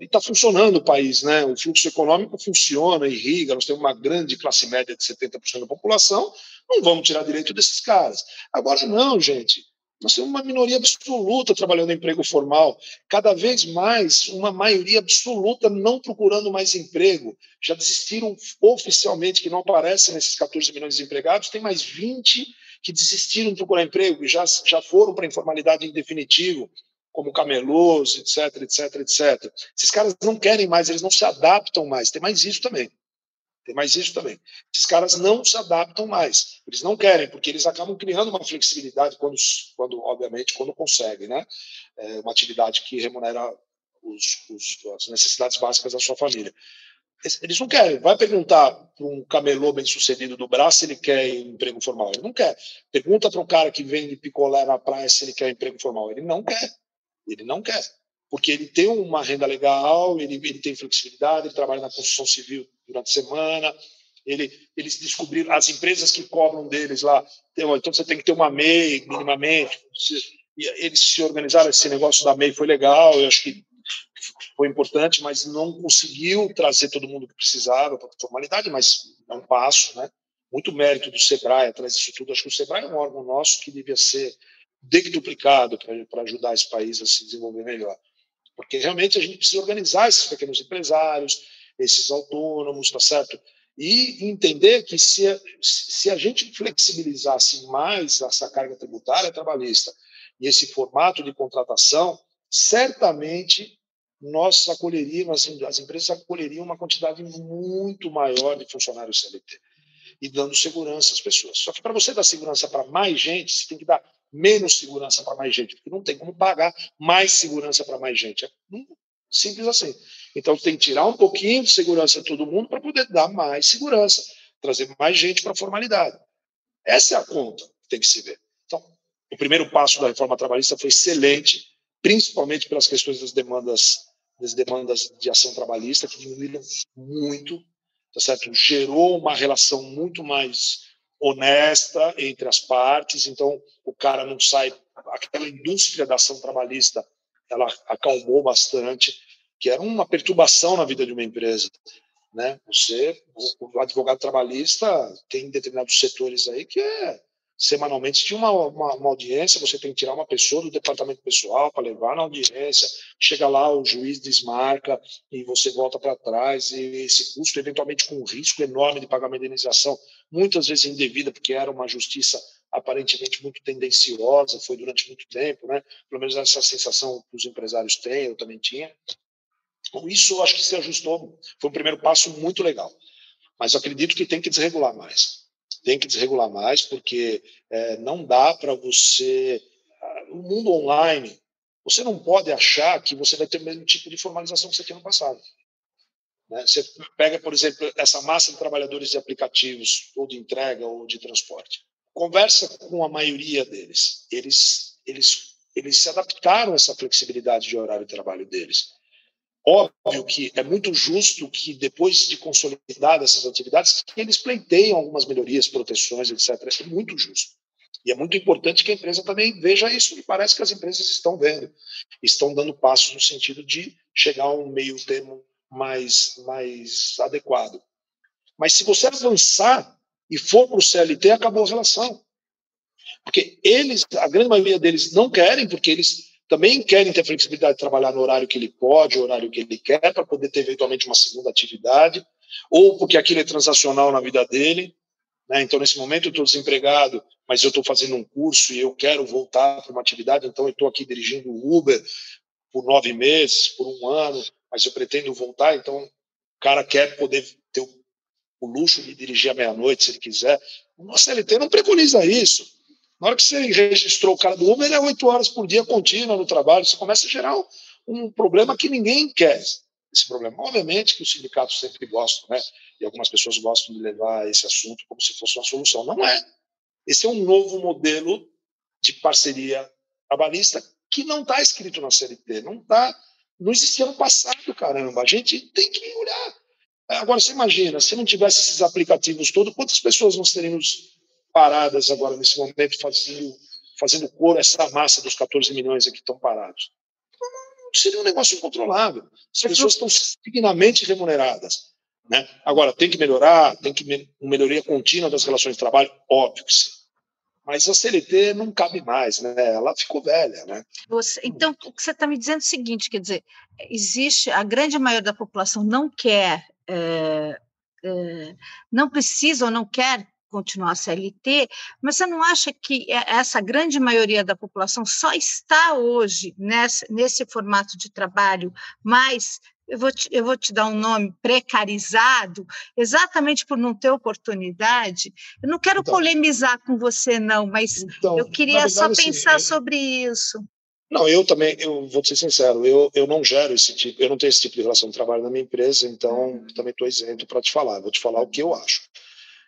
[0.00, 1.44] e está funcionando o país, né?
[1.44, 6.32] O fluxo econômico funciona, irriga, nós temos uma grande classe média de 70% da população,
[6.68, 8.24] não vamos tirar direito desses caras.
[8.52, 9.64] Agora, não, gente.
[10.02, 12.76] Nós temos uma minoria absoluta trabalhando em emprego formal,
[13.08, 17.38] cada vez mais uma maioria absoluta não procurando mais emprego.
[17.62, 22.48] Já desistiram oficialmente, que não aparecem nesses 14 milhões de empregados, tem mais 20
[22.82, 26.68] que desistiram de procurar emprego e já, já foram para a informalidade em definitivo
[27.12, 29.52] como camelôs, etc, etc, etc.
[29.76, 32.10] Esses caras não querem mais, eles não se adaptam mais.
[32.10, 32.90] Tem mais isso também.
[33.64, 34.40] Tem mais isso também.
[34.74, 36.62] Esses caras não se adaptam mais.
[36.66, 39.36] Eles não querem, porque eles acabam criando uma flexibilidade quando,
[39.76, 41.46] quando obviamente, quando conseguem, né?
[41.96, 43.54] É uma atividade que remunera
[44.02, 46.52] os, os, as necessidades básicas da sua família.
[47.40, 48.00] Eles não querem.
[48.00, 52.10] Vai perguntar para um camelô bem-sucedido do braço se ele quer emprego formal.
[52.12, 52.56] Ele não quer.
[52.90, 56.10] Pergunta para um cara que vende picolé na praia se ele quer emprego formal.
[56.10, 56.68] Ele não quer.
[57.26, 57.82] Ele não quer,
[58.30, 62.68] porque ele tem uma renda legal, ele, ele tem flexibilidade, ele trabalha na construção civil
[62.86, 63.74] durante a semana,
[64.24, 67.24] ele, eles descobriram, as empresas que cobram deles lá,
[67.56, 69.78] então você tem que ter uma MEI minimamente,
[70.56, 73.64] eles se organizaram, esse negócio da MEI foi legal, eu acho que
[74.56, 79.40] foi importante, mas não conseguiu trazer todo mundo que precisava para formalidade, mas é um
[79.40, 80.10] passo, né?
[80.52, 82.32] Muito mérito do Sebrae atrás disso tudo.
[82.32, 84.34] Acho que o Sebrae é um órgão nosso que devia ser
[84.82, 85.78] decduplicado
[86.10, 87.96] para ajudar esse país a se desenvolver melhor.
[88.56, 91.46] Porque realmente a gente precisa organizar esses pequenos empresários,
[91.78, 93.40] esses autônomos, tá certo?
[93.78, 99.92] E entender que se, se a gente flexibilizasse mais essa carga tributária trabalhista
[100.38, 102.18] e esse formato de contratação,
[102.50, 103.78] certamente
[104.20, 109.60] nós acolheríamos, as empresas acolheriam uma quantidade muito maior de funcionários CLT
[110.20, 111.58] e dando segurança às pessoas.
[111.58, 114.00] Só que para você dar segurança para mais gente, você tem que dar
[114.32, 118.44] menos segurança para mais gente, porque não tem como pagar mais segurança para mais gente.
[118.44, 118.50] É
[119.30, 119.94] simples assim.
[120.34, 123.66] Então tem que tirar um pouquinho de segurança de todo mundo para poder dar mais
[123.66, 124.22] segurança,
[124.60, 126.18] trazer mais gente para a formalidade.
[126.84, 128.38] Essa é a conta que tem que se ver.
[128.66, 128.82] Então,
[129.32, 131.66] o primeiro passo da reforma trabalhista foi excelente,
[132.00, 133.98] principalmente pelas questões das demandas
[134.40, 136.60] das demandas de ação trabalhista que diminuíram
[136.96, 137.62] muito,
[138.12, 138.52] tá certo?
[138.52, 140.91] Gerou uma relação muito mais
[141.22, 144.74] honesta entre as partes, então o cara não sai
[145.06, 147.06] aquela indústria da ação trabalhista,
[147.48, 149.16] ela acalmou bastante,
[149.60, 151.70] que era uma perturbação na vida de uma empresa,
[152.34, 152.58] né?
[152.66, 153.22] Você,
[153.60, 154.86] o advogado trabalhista
[155.28, 157.22] tem determinados setores aí que é
[157.62, 158.24] semanalmente.
[158.24, 161.84] Tinha uma, uma, uma, audiência, você tem que tirar uma pessoa do departamento pessoal para
[161.84, 162.88] levar na audiência,
[163.20, 165.00] chega lá, o juiz desmarca
[165.30, 169.28] e você volta para trás, e esse custo, eventualmente com um risco enorme de pagar
[169.28, 169.96] uma indenização,
[170.28, 172.42] muitas vezes indevida, porque era uma justiça
[172.72, 175.84] aparentemente muito tendenciosa, foi durante muito tempo, né?
[176.10, 178.92] pelo menos essa sensação que os empresários têm, eu também tinha.
[179.88, 182.90] Então, isso acho que se ajustou, foi um primeiro passo muito legal,
[183.56, 185.41] mas acredito que tem que desregular mais
[185.82, 189.60] tem que desregular mais, porque é, não dá para você.
[190.30, 191.38] O mundo online,
[191.84, 194.84] você não pode achar que você vai ter o mesmo tipo de formalização que você
[194.84, 195.40] tinha no passado.
[196.48, 196.64] Né?
[196.66, 196.84] Você
[197.16, 201.84] pega, por exemplo, essa massa de trabalhadores de aplicativos, ou de entrega, ou de transporte.
[202.14, 204.26] Conversa com a maioria deles.
[204.30, 208.90] Eles, eles, eles se adaptaram a essa flexibilidade de horário de trabalho deles.
[209.64, 215.24] Óbvio que é muito justo que, depois de consolidadas essas atividades, que eles pleiteiam algumas
[215.24, 216.80] melhorias, proteções, etc.
[216.80, 217.52] É muito justo.
[218.04, 221.08] E é muito importante que a empresa também veja isso, e parece que as empresas
[221.08, 221.72] estão vendo,
[222.20, 227.80] estão dando passos no sentido de chegar a um meio termo mais, mais adequado.
[228.58, 229.96] Mas se você avançar
[230.28, 232.20] e for para o CLT, acabou a relação.
[233.24, 237.78] Porque eles, a grande maioria deles não querem, porque eles também querem ter flexibilidade de
[237.78, 241.06] trabalhar no horário que ele pode, no horário que ele quer, para poder ter eventualmente
[241.06, 242.22] uma segunda atividade,
[242.70, 244.94] ou porque aquilo é transacional na vida dele.
[245.48, 245.62] Né?
[245.62, 249.24] Então, nesse momento, eu estou desempregado, mas eu estou fazendo um curso e eu quero
[249.24, 252.04] voltar para uma atividade, então eu estou aqui dirigindo o Uber
[252.70, 256.10] por nove meses, por um ano, mas eu pretendo voltar, então o
[256.60, 257.88] cara quer poder ter o,
[258.60, 260.60] o luxo de dirigir à meia-noite, se ele quiser.
[260.98, 262.70] O nosso CLT não preconiza isso.
[263.22, 266.36] Na hora que você registrou o cara do Uber, é oito horas por dia contínua
[266.36, 266.84] no trabalho.
[266.84, 267.54] Você começa a gerar
[268.04, 269.62] um, problema que ninguém quer.
[270.12, 270.56] Esse problema.
[270.58, 272.60] Obviamente que os sindicatos sempre gostam, né?
[273.00, 276.04] E algumas pessoas gostam de levar esse assunto como se fosse uma solução.
[276.04, 276.44] Não é.
[277.06, 278.44] Esse é um novo modelo
[279.00, 279.88] de parceria
[280.28, 282.62] trabalhista que não está escrito na CLT.
[282.62, 283.16] Não tá,
[283.60, 285.22] não existia no passado, caramba.
[285.22, 286.56] A gente tem que olhar.
[287.10, 291.21] Agora, você imagina, se não tivesse esses aplicativos todos, quantas pessoas nós teríamos
[291.52, 293.56] paradas agora nesse momento fazendo,
[293.98, 296.90] fazendo cor essa massa dos 14 milhões aqui estão parados.
[297.40, 299.24] Não seria um negócio incontrolável.
[299.54, 300.08] As pessoas estão
[300.44, 301.92] dignamente remuneradas.
[302.28, 302.48] Né?
[302.64, 306.72] Agora, tem que melhorar, tem que uma melhoria contínua das relações de trabalho, óbvio que
[306.72, 306.90] sim.
[307.64, 309.54] Mas a CLT não cabe mais, né?
[309.56, 310.84] Ela ficou velha, né?
[311.08, 313.44] Você, então, o que você está me dizendo é o seguinte, quer dizer,
[313.88, 317.60] existe a grande maioria da população não quer, é,
[318.04, 318.56] é,
[318.90, 321.66] não precisa ou não quer continuar CLT,
[322.02, 327.46] mas você não acha que essa grande maioria da população só está hoje nesse, nesse
[327.46, 328.72] formato de trabalho
[329.02, 334.10] mais eu vou, te, eu vou te dar um nome precarizado, exatamente por não ter
[334.10, 335.32] oportunidade.
[335.62, 339.24] Eu não quero então, polemizar com você, não, mas então, eu queria verdade, só assim,
[339.24, 340.64] pensar assim, sobre isso.
[341.10, 344.38] Não, eu também, eu vou ser sincero, eu, eu não gero esse tipo, eu não
[344.38, 346.66] tenho esse tipo de relação de trabalho na minha empresa, então uhum.
[346.74, 348.00] também estou isento para te falar.
[348.00, 349.02] Vou te falar o que eu acho.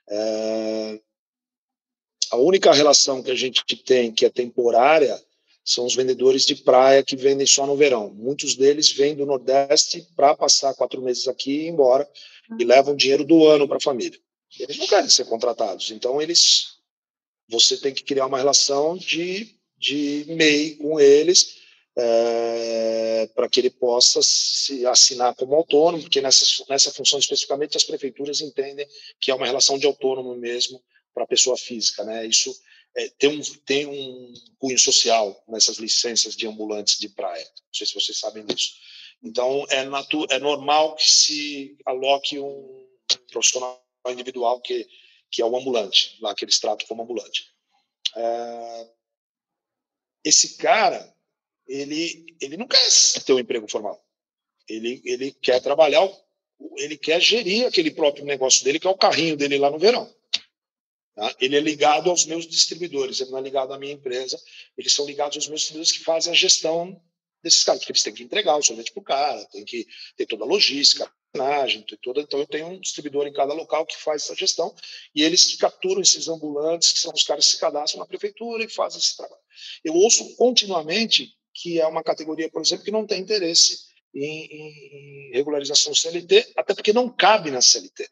[0.09, 1.01] É,
[2.31, 5.21] a única relação que a gente tem que é temporária
[5.65, 8.11] são os vendedores de praia que vendem só no verão.
[8.11, 12.09] Muitos deles vêm do Nordeste para passar quatro meses aqui e ir embora
[12.59, 14.19] e levam dinheiro do ano para a família.
[14.59, 16.77] Eles não querem ser contratados, então eles,
[17.49, 21.64] você tem que criar uma relação de, de MEI com eles
[21.97, 27.85] é, para que ele possa se assinar como autônomo, porque nessa, nessa função especificamente as
[27.85, 28.87] prefeituras entendem
[29.21, 30.83] que é uma relação de autônomo mesmo
[31.13, 32.03] para a pessoa física.
[32.05, 32.27] Né?
[32.27, 32.55] Isso
[32.97, 37.45] é, tem, um, tem um cunho social nessas licenças de ambulantes de praia.
[37.45, 38.75] Não sei se vocês sabem disso.
[39.23, 42.87] Então, é, natu é normal que se aloque um
[43.31, 44.87] profissional individual que,
[45.31, 47.51] que é o ambulante, lá que eles tratam como ambulante.
[48.17, 48.89] É,
[50.25, 51.15] esse cara,
[51.67, 52.81] ele, ele não quer
[53.25, 54.03] ter um emprego formal.
[54.69, 56.09] Ele, ele quer trabalhar,
[56.77, 60.13] ele quer gerir aquele próprio negócio dele, que é o carrinho dele lá no verão.
[61.15, 61.35] Tá?
[61.41, 64.41] Ele é ligado aos meus distribuidores, ele não é ligado à minha empresa,
[64.77, 67.01] eles são ligados aos meus distribuidores que fazem a gestão
[67.43, 69.87] desses caras, porque eles têm que entregar o sorvete para o cara, tem que
[70.17, 71.11] ter toda a logística,
[72.03, 74.75] toda, então eu tenho um distribuidor em cada local que faz essa gestão
[75.15, 78.69] e eles capturam esses ambulantes, que são os caras que se cadastram na prefeitura e
[78.69, 79.43] fazem esse trabalho.
[79.85, 83.85] Eu ouço continuamente que é uma categoria, por exemplo, que não tem interesse
[84.15, 88.09] em, em regularização CLT, até porque não cabe na CLT.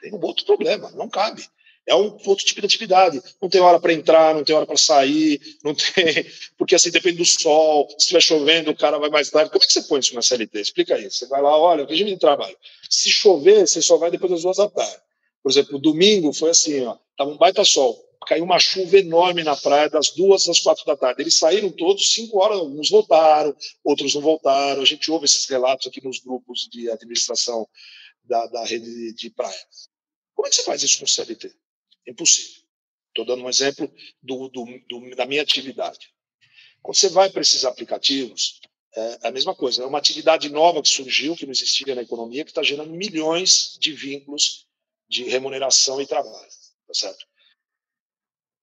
[0.00, 1.46] Tem um outro problema, não cabe.
[1.88, 3.22] É um outro tipo de atividade.
[3.40, 6.26] Não tem hora para entrar, não tem hora para sair, não tem.
[6.58, 7.88] Porque assim depende do sol.
[7.90, 9.50] Se estiver chovendo, o cara vai mais tarde.
[9.50, 10.60] Como é que você põe isso na CLT?
[10.60, 11.08] Explica aí.
[11.08, 12.56] Você vai lá, olha, o regime de trabalho.
[12.90, 14.96] Se chover, você só vai depois das duas da tarde.
[15.42, 19.56] Por exemplo, domingo foi assim, ó, tava um baita sol caiu uma chuva enorme na
[19.56, 21.22] praia das duas às quatro da tarde.
[21.22, 23.54] Eles saíram todos cinco horas, alguns voltaram,
[23.84, 24.82] outros não voltaram.
[24.82, 27.68] A gente ouve esses relatos aqui nos grupos de administração
[28.24, 29.66] da, da rede de praia.
[30.34, 31.52] Como é que você faz isso com o CLT?
[32.06, 32.62] Impossível.
[33.08, 33.90] Estou dando um exemplo
[34.22, 36.12] do, do, do, da minha atividade.
[36.82, 38.60] Quando você vai para esses aplicativos,
[38.94, 39.82] é a mesma coisa.
[39.82, 43.76] É uma atividade nova que surgiu, que não existia na economia, que está gerando milhões
[43.80, 44.66] de vínculos
[45.08, 46.48] de remuneração e trabalho.
[46.86, 47.26] Tá certo?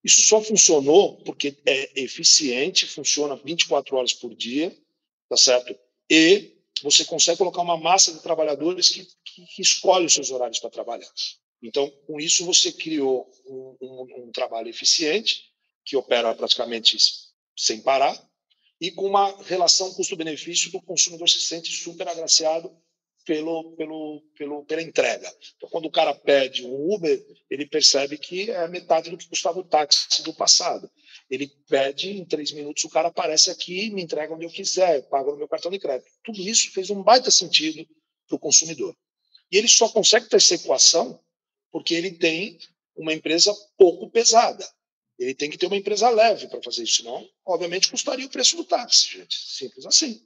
[0.04, 4.76] Isso só funcionou porque é eficiente, funciona 24 horas por dia,
[5.30, 5.74] tá certo?
[6.10, 10.68] E você consegue colocar uma massa de trabalhadores que, que, escolhe os seus horários para
[10.68, 11.10] trabalhar.
[11.62, 15.44] Então, com isso, você criou um, um, um trabalho eficiente,
[15.84, 16.98] que opera praticamente
[17.56, 18.14] sem parar,
[18.78, 22.70] e com uma relação custo-benefício que o consumidor se sente super agraciado
[23.24, 25.32] pelo, pelo, pelo, pela entrega.
[25.56, 29.58] Então, quando o cara pede um Uber, ele percebe que é metade do que custava
[29.58, 30.90] o táxi do passado.
[31.30, 35.30] Ele pede, em três minutos, o cara aparece aqui, me entrega onde eu quiser, paga
[35.30, 36.10] no meu cartão de crédito.
[36.22, 37.86] Tudo isso fez um baita sentido
[38.26, 38.94] para o consumidor.
[39.50, 41.18] E ele só consegue ter essa equação
[41.70, 42.58] porque ele tem
[42.96, 44.68] uma empresa pouco pesada.
[45.18, 48.56] Ele tem que ter uma empresa leve para fazer isso, senão, obviamente, custaria o preço
[48.56, 49.36] do táxi, gente.
[49.36, 50.20] Simples assim.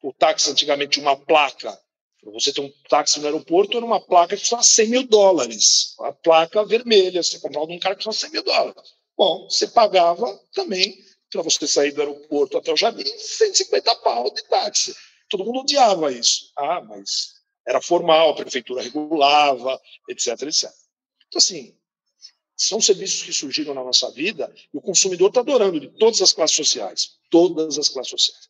[0.00, 1.78] O táxi, antigamente, uma placa
[2.22, 5.94] para você ter um táxi no aeroporto, era uma placa que custava 100 mil dólares.
[6.00, 8.94] A placa vermelha, você comprava de um cara que custava 100 mil dólares.
[9.16, 10.96] Bom, você pagava também,
[11.30, 14.94] para você sair do aeroporto até o jardim, 150 pau de táxi.
[15.28, 16.52] Todo mundo odiava isso.
[16.56, 17.34] Ah, mas
[17.66, 20.70] era formal, a prefeitura regulava, etc, etc.
[21.26, 21.76] Então, assim,
[22.56, 26.32] são serviços que surgiram na nossa vida e o consumidor está adorando, de todas as
[26.32, 27.16] classes sociais.
[27.30, 28.48] Todas as classes sociais.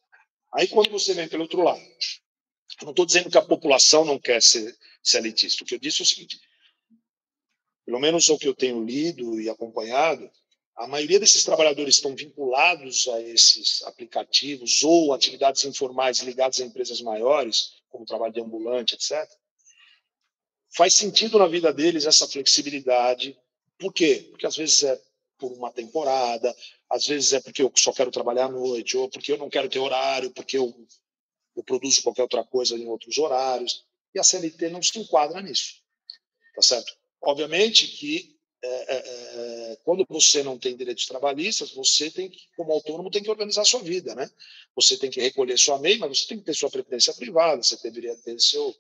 [0.53, 1.81] Aí, quando você vem pelo outro lado,
[2.83, 4.77] não estou dizendo que a população não quer ser,
[5.15, 5.63] elitista.
[5.63, 6.41] O que eu disse é o seguinte:
[7.85, 10.31] pelo menos o que eu tenho lido e acompanhado,
[10.77, 17.01] a maioria desses trabalhadores estão vinculados a esses aplicativos ou atividades informais ligadas a empresas
[17.01, 19.29] maiores, como trabalho de ambulante, etc.
[20.75, 23.39] Faz sentido na vida deles essa flexibilidade.
[23.79, 24.29] Por quê?
[24.31, 24.99] Porque às vezes é
[25.37, 26.55] por uma temporada,
[26.89, 29.69] às vezes é porque eu só quero trabalhar à noite, ou porque eu não quero
[29.69, 30.73] ter horário, porque eu
[31.57, 33.85] eu produzo qualquer outra coisa em outros horários,
[34.15, 35.83] e a CLT não se enquadra nisso,
[36.55, 36.93] tá certo?
[37.21, 38.33] Obviamente que
[38.65, 43.23] é, é, é, quando você não tem direitos trabalhistas, você tem que, como autônomo, tem
[43.23, 44.31] que organizar sua vida, né?
[44.77, 47.77] Você tem que recolher sua MEI, mas você tem que ter sua previdência privada, você
[47.83, 48.75] deveria ter seu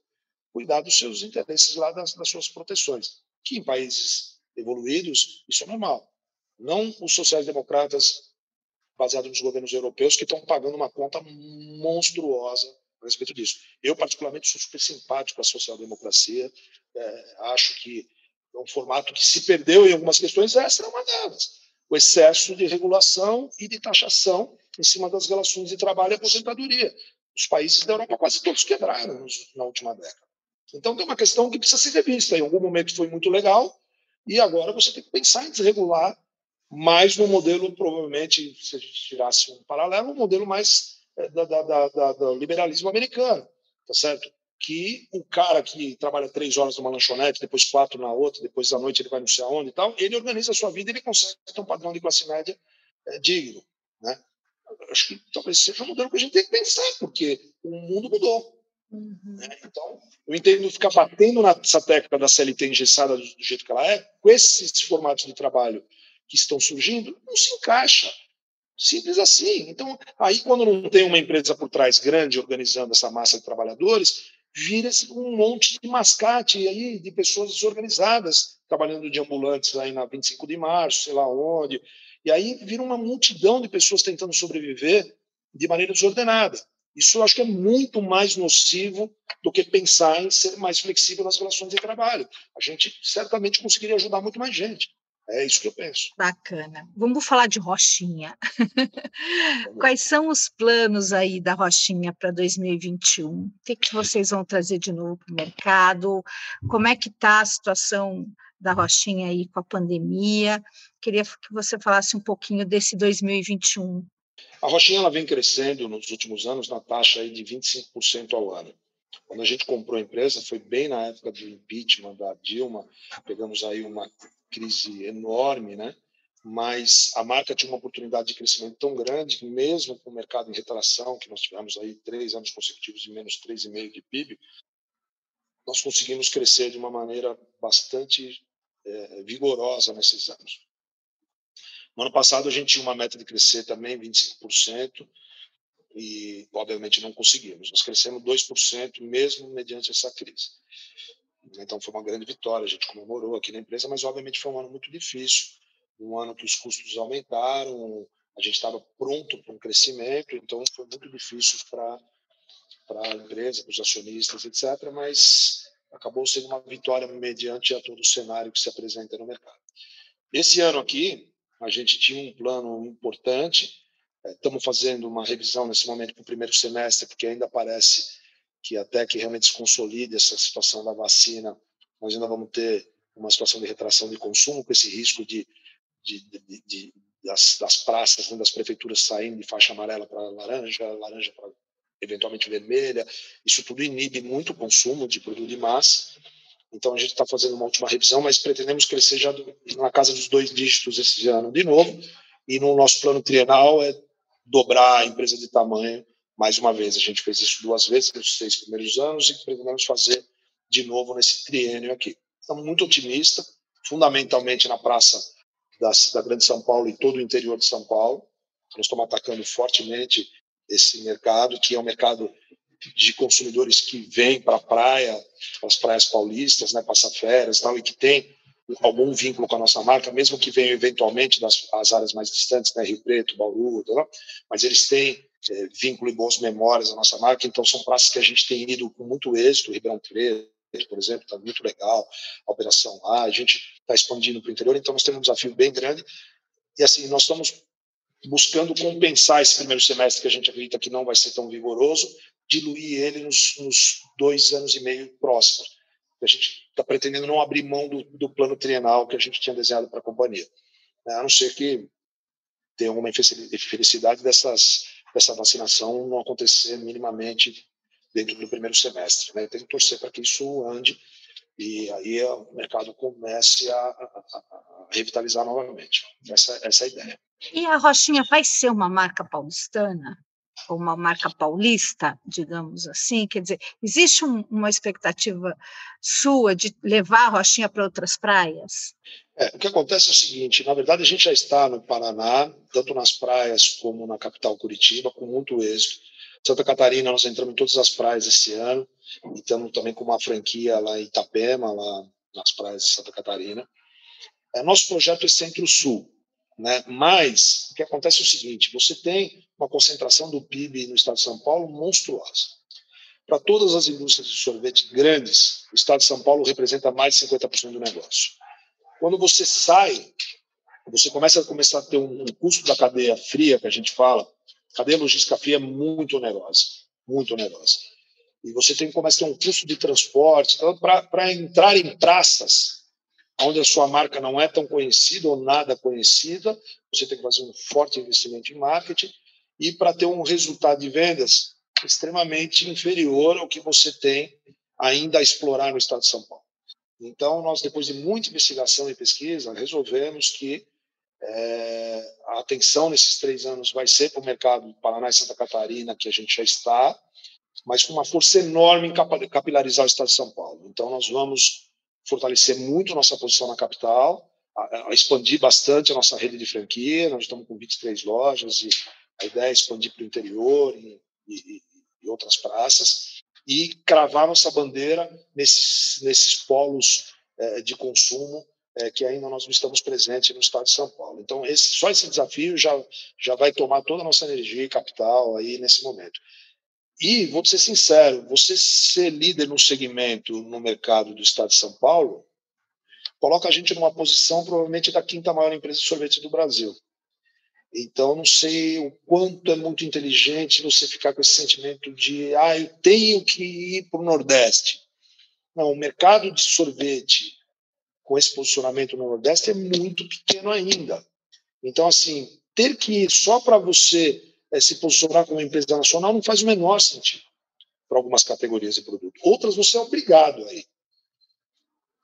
[0.52, 3.22] cuidar dos seus interesses lá das, das suas proteções.
[3.42, 6.08] Que em países evoluídos isso é normal.
[6.58, 8.31] Não os sociais-democratas
[9.02, 13.58] baseado nos governos europeus que estão pagando uma conta monstruosa a respeito disso.
[13.82, 16.52] Eu, particularmente, sou super simpático à social-democracia,
[16.94, 18.06] é, acho que
[18.54, 21.62] é um formato que se perdeu em algumas questões, essa é uma delas.
[21.90, 26.94] O excesso de regulação e de taxação em cima das relações de trabalho e aposentadoria.
[27.36, 29.26] Os países da Europa quase todos quebraram
[29.56, 30.28] na última década.
[30.72, 32.38] Então, tem uma questão que precisa ser revista.
[32.38, 33.76] Em algum momento foi muito legal,
[34.26, 36.16] e agora você tem que pensar em desregular
[36.74, 41.44] mas no modelo, provavelmente, se a gente tirasse um paralelo, um modelo mais é, da,
[41.44, 43.46] da, da, do liberalismo americano,
[43.86, 44.32] tá certo?
[44.58, 48.78] Que o cara que trabalha três horas numa lanchonete, depois quatro na outra, depois à
[48.78, 51.02] noite ele vai não sei aonde e tal, ele organiza a sua vida e ele
[51.02, 52.58] consegue ter um padrão de classe média
[53.06, 53.62] é, digno,
[54.00, 54.18] né?
[54.90, 58.08] acho que talvez seja um modelo que a gente tem que pensar, porque o mundo
[58.08, 58.62] mudou.
[58.90, 59.18] Uhum.
[59.24, 59.58] Né?
[59.62, 63.86] Então, eu entendo ficar batendo nessa tecla da CLT engessada do, do jeito que ela
[63.86, 65.84] é, com esses formatos de trabalho
[66.32, 68.10] que estão surgindo, não se encaixa.
[68.74, 69.68] Simples assim.
[69.68, 74.30] Então, aí quando não tem uma empresa por trás grande organizando essa massa de trabalhadores,
[74.56, 80.46] vira um monte de mascate aí de pessoas desorganizadas trabalhando de ambulantes aí na 25
[80.46, 81.82] de março, sei lá onde.
[82.24, 85.14] E aí vira uma multidão de pessoas tentando sobreviver
[85.54, 86.58] de maneira desordenada.
[86.96, 89.14] Isso eu acho que é muito mais nocivo
[89.44, 92.26] do que pensar em ser mais flexível nas relações de trabalho.
[92.56, 94.88] A gente certamente conseguiria ajudar muito mais gente.
[95.32, 96.10] É isso que eu penso.
[96.16, 96.86] Bacana.
[96.94, 98.36] Vamos falar de Rochinha.
[99.80, 103.46] Quais são os planos aí da Rochinha para 2021?
[103.46, 106.22] O que, que vocês vão trazer de novo para o mercado?
[106.68, 108.26] Como é que está a situação
[108.60, 110.62] da Rochinha aí com a pandemia?
[111.00, 114.04] Queria que você falasse um pouquinho desse 2021.
[114.60, 118.74] A Rochinha ela vem crescendo nos últimos anos na taxa aí de 25% ao ano.
[119.26, 122.88] Quando a gente comprou a empresa, foi bem na época do impeachment da Dilma,
[123.24, 124.10] pegamos aí uma
[124.50, 125.96] crise enorme, né?
[126.44, 130.50] Mas a marca tinha uma oportunidade de crescimento tão grande que mesmo com o mercado
[130.50, 134.38] em retração, que nós tivemos aí três anos consecutivos de menos 3,5 de PIB,
[135.66, 138.44] nós conseguimos crescer de uma maneira bastante
[138.84, 140.66] é, vigorosa nesses anos.
[141.96, 145.06] No ano passado a gente tinha uma meta de crescer também 25%
[145.94, 147.70] e obviamente não conseguimos.
[147.70, 150.50] Nós crescemos 2% mesmo mediante essa crise.
[151.58, 154.58] Então foi uma grande vitória, a gente comemorou aqui na empresa, mas obviamente foi um
[154.58, 155.48] ano muito difícil,
[156.00, 158.06] um ano que os custos aumentaram,
[158.38, 161.98] a gente estava pronto para um crescimento, então foi muito difícil para
[163.02, 164.90] a empresa, para os acionistas, etc.
[164.92, 169.58] Mas acabou sendo uma vitória mediante a todo o cenário que se apresenta no mercado.
[170.32, 171.28] Esse ano aqui
[171.60, 173.81] a gente tinha um plano importante.
[174.24, 178.20] Estamos fazendo uma revisão nesse momento para o primeiro semestre, porque ainda parece
[178.62, 181.56] que até que realmente se consolide essa situação da vacina,
[182.00, 185.46] nós ainda vamos ter uma situação de retração de consumo, com esse risco de,
[186.04, 186.94] de, de, de
[187.24, 191.48] das, das, praças, né, das prefeituras saindo de faixa amarela para laranja, laranja para
[192.00, 193.06] eventualmente vermelha.
[193.46, 196.20] Isso tudo inibe muito o consumo de produto de massa.
[196.72, 200.12] Então a gente está fazendo uma última revisão, mas pretendemos crescer já do, na casa
[200.12, 202.00] dos dois dígitos esse ano de novo.
[202.48, 203.92] E no nosso plano trienal é
[204.44, 206.04] dobrar a empresa de tamanho
[206.36, 206.96] mais uma vez.
[206.96, 210.24] A gente fez isso duas vezes nos seis primeiros anos e pretendemos fazer
[210.68, 212.16] de novo nesse triênio aqui.
[212.40, 215.22] Estamos muito otimistas, fundamentalmente na praça
[215.80, 218.26] das, da Grande São Paulo e todo o interior de São Paulo.
[218.76, 220.28] Nós estamos atacando fortemente
[220.68, 222.30] esse mercado, que é um mercado
[222.96, 225.14] de consumidores que vêm para a praia,
[225.60, 228.34] para as praias paulistas, né, passar férias e tal, e que tem
[228.80, 232.74] algum vínculo com a nossa marca, mesmo que venham eventualmente das as áreas mais distantes,
[232.74, 233.84] né, Rio Preto, Bauru,
[234.48, 238.18] mas eles têm é, vínculo e boas memórias à nossa marca, então são praças que
[238.18, 242.08] a gente tem ido com muito êxito, Ribeirão Preto, por exemplo, está muito legal,
[242.46, 245.54] a operação lá, a gente está expandindo para o interior, então nós temos um desafio
[245.54, 246.04] bem grande,
[246.78, 247.62] e assim, nós estamos
[248.26, 252.08] buscando compensar esse primeiro semestre que a gente acredita que não vai ser tão vigoroso,
[252.48, 255.81] diluir ele nos, nos dois anos e meio próximos.
[256.24, 259.54] A gente está pretendendo não abrir mão do, do, plano trienal que a gente tinha
[259.54, 260.46] desenhado para a companhia,
[261.06, 261.14] né?
[261.14, 261.88] a não ser que
[262.76, 267.66] tenha alguma infelicidade dessas, dessa vacinação não acontecer minimamente
[268.14, 269.34] dentro do primeiro semestre.
[269.34, 269.46] Né?
[269.46, 270.98] Tem que torcer para que isso ande
[271.58, 276.04] e aí o mercado comece a, a, a revitalizar novamente.
[276.28, 277.20] Essa, essa é a ideia.
[277.52, 280.16] E a Rochinha vai ser uma marca paulistana?
[280.68, 283.26] Uma marca paulista, digamos assim?
[283.26, 285.56] Quer dizer, existe um, uma expectativa
[286.00, 288.94] sua de levar a Rochinha para outras praias?
[289.36, 292.52] É, o que acontece é o seguinte: na verdade, a gente já está no Paraná,
[292.72, 296.00] tanto nas praias como na capital Curitiba, com muito êxito.
[296.44, 298.86] Santa Catarina, nós entramos em todas as praias esse ano,
[299.32, 302.04] e estamos também com uma franquia lá em Itapema, lá
[302.34, 303.66] nas praias de Santa Catarina.
[304.54, 306.10] É, nosso projeto é Centro-Sul,
[306.58, 306.84] né?
[306.86, 311.16] Mas o que acontece é o seguinte: você tem uma concentração do PIB no estado
[311.16, 312.62] de São Paulo monstruosa.
[313.26, 317.26] Para todas as indústrias de sorvete grandes, o estado de São Paulo representa mais de
[317.26, 318.32] 50% do negócio.
[318.98, 320.12] Quando você sai,
[320.86, 324.28] você começa a começar a ter um, custo da cadeia fria, que a gente fala,
[324.74, 326.64] cadeia logística fria é muito onerosa,
[327.06, 327.78] muito onerosa.
[328.44, 330.56] E você tem que começar a ter um custo de transporte.
[330.56, 332.81] Então, para entrar em praças
[333.40, 336.58] onde a sua marca não é tão conhecida ou nada conhecida,
[336.92, 339.12] você tem que fazer um forte investimento em marketing
[339.58, 341.54] e para ter um resultado de vendas
[341.84, 344.36] extremamente inferior ao que você tem
[344.78, 346.44] ainda a explorar no estado de São Paulo.
[347.00, 350.66] Então, nós, depois de muita investigação e pesquisa, resolvemos que
[351.24, 355.36] É, a atenção nesses três anos vai ser para o mercado do Paraná e Santa
[355.36, 356.98] Catarina, que a gente já está,
[357.64, 360.66] mas com uma força enorme em capilarizar o estado de São Paulo.
[360.68, 361.70] Então, nós vamos
[362.06, 367.08] fortalecer muito nossa posição na capital, a, a expandir bastante a nossa rede de franquia.
[367.08, 368.68] Nós estamos com 23 lojas e
[369.20, 371.62] a ideia é expandir para o interior e, e,
[372.02, 378.44] e, outras praças e cravar nossa bandeira nesses, nesses polos é, de consumo
[378.76, 381.20] é, que ainda nós não estamos presentes no estado de São Paulo.
[381.20, 382.72] Então, esse, só esse desafio já,
[383.18, 386.20] já vai tomar toda a nossa energia e capital aí nesse momento.
[387.02, 391.72] E, vou ser sincero, você ser líder no segmento no mercado do estado de São
[391.72, 392.24] Paulo
[393.18, 396.72] coloca a gente numa posição provavelmente da quinta maior empresa de sorvete do Brasil.
[397.74, 402.56] Então, não sei o quanto é muito inteligente você ficar com esse sentimento de, ah,
[402.56, 404.78] eu tenho que ir para o Nordeste.
[405.56, 407.36] Não, o mercado de sorvete
[408.04, 411.04] com esse posicionamento no Nordeste é muito pequeno ainda.
[411.64, 416.22] Então, assim, ter que ir só para você é, se posicionar como empresa nacional não
[416.22, 417.24] faz o menor sentido
[417.88, 419.20] para algumas categorias de produto.
[419.22, 420.66] Outras você é obrigado a ir.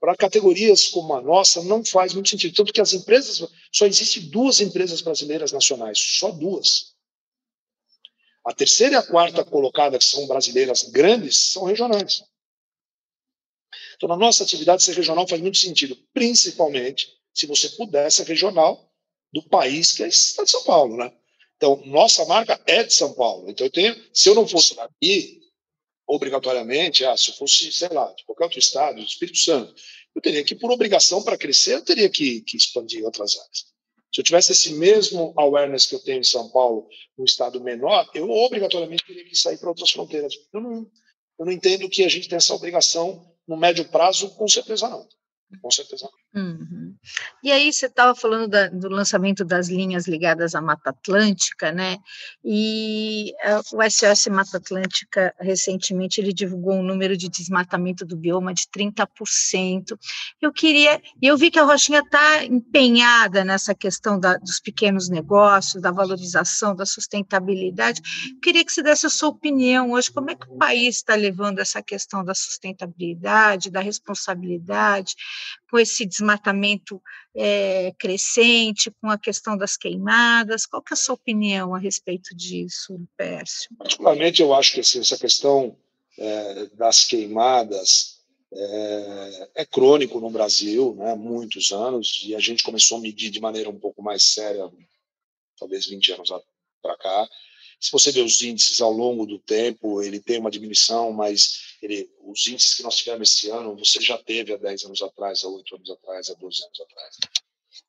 [0.00, 2.54] Para categorias como a nossa, não faz muito sentido.
[2.54, 3.42] Tanto que as empresas,
[3.72, 6.94] só existem duas empresas brasileiras nacionais, só duas.
[8.44, 12.22] A terceira e a quarta colocada, que são brasileiras grandes, são regionais.
[13.96, 18.92] Então, na nossa atividade, ser regional faz muito sentido, principalmente se você puder ser regional
[19.32, 21.17] do país que é o estado de São Paulo, né?
[21.58, 23.50] Então, nossa marca é de São Paulo.
[23.50, 25.40] Então, eu tenho, se eu não fosse daqui,
[26.06, 29.74] obrigatoriamente, ah, se eu fosse, sei lá, de qualquer outro estado, do Espírito Santo,
[30.14, 33.66] eu teria que, por obrigação, para crescer, eu teria que, que expandir outras áreas.
[34.14, 38.08] Se eu tivesse esse mesmo awareness que eu tenho em São Paulo, num estado menor,
[38.14, 40.32] eu obrigatoriamente teria que sair para outras fronteiras.
[40.52, 40.90] Eu não,
[41.38, 45.06] eu não entendo que a gente tem essa obrigação no médio prazo, com certeza não.
[45.60, 46.42] Com certeza não.
[46.42, 46.87] Uhum.
[47.42, 51.98] E aí você estava falando da, do lançamento das linhas ligadas à Mata Atlântica, né?
[52.44, 58.52] E uh, o SOS Mata Atlântica recentemente ele divulgou um número de desmatamento do bioma
[58.52, 59.98] de 30%.
[60.40, 65.08] Eu queria, e eu vi que a Rochinha está empenhada nessa questão da, dos pequenos
[65.08, 68.00] negócios, da valorização, da sustentabilidade.
[68.30, 71.14] Eu queria que você desse a sua opinião hoje, como é que o país está
[71.14, 75.14] levando essa questão da sustentabilidade, da responsabilidade,
[75.70, 76.87] com esse desmatamento
[77.34, 80.66] é, crescente, com a questão das queimadas?
[80.66, 83.70] Qual que é a sua opinião a respeito disso, Pércio?
[83.76, 85.76] Particularmente, eu acho que assim, essa questão
[86.18, 88.18] é, das queimadas
[88.52, 93.40] é, é, crônico no Brasil, né, muitos anos, e a gente começou a medir de
[93.40, 94.70] maneira um pouco mais séria,
[95.58, 96.30] talvez 20 anos
[96.82, 97.28] para cá,
[97.80, 102.10] se você vê os índices ao longo do tempo, ele tem uma diminuição, mas ele,
[102.24, 105.48] os índices que nós tivemos esse ano, você já teve há 10 anos atrás, há
[105.48, 107.16] 8 anos atrás, há 12 anos atrás.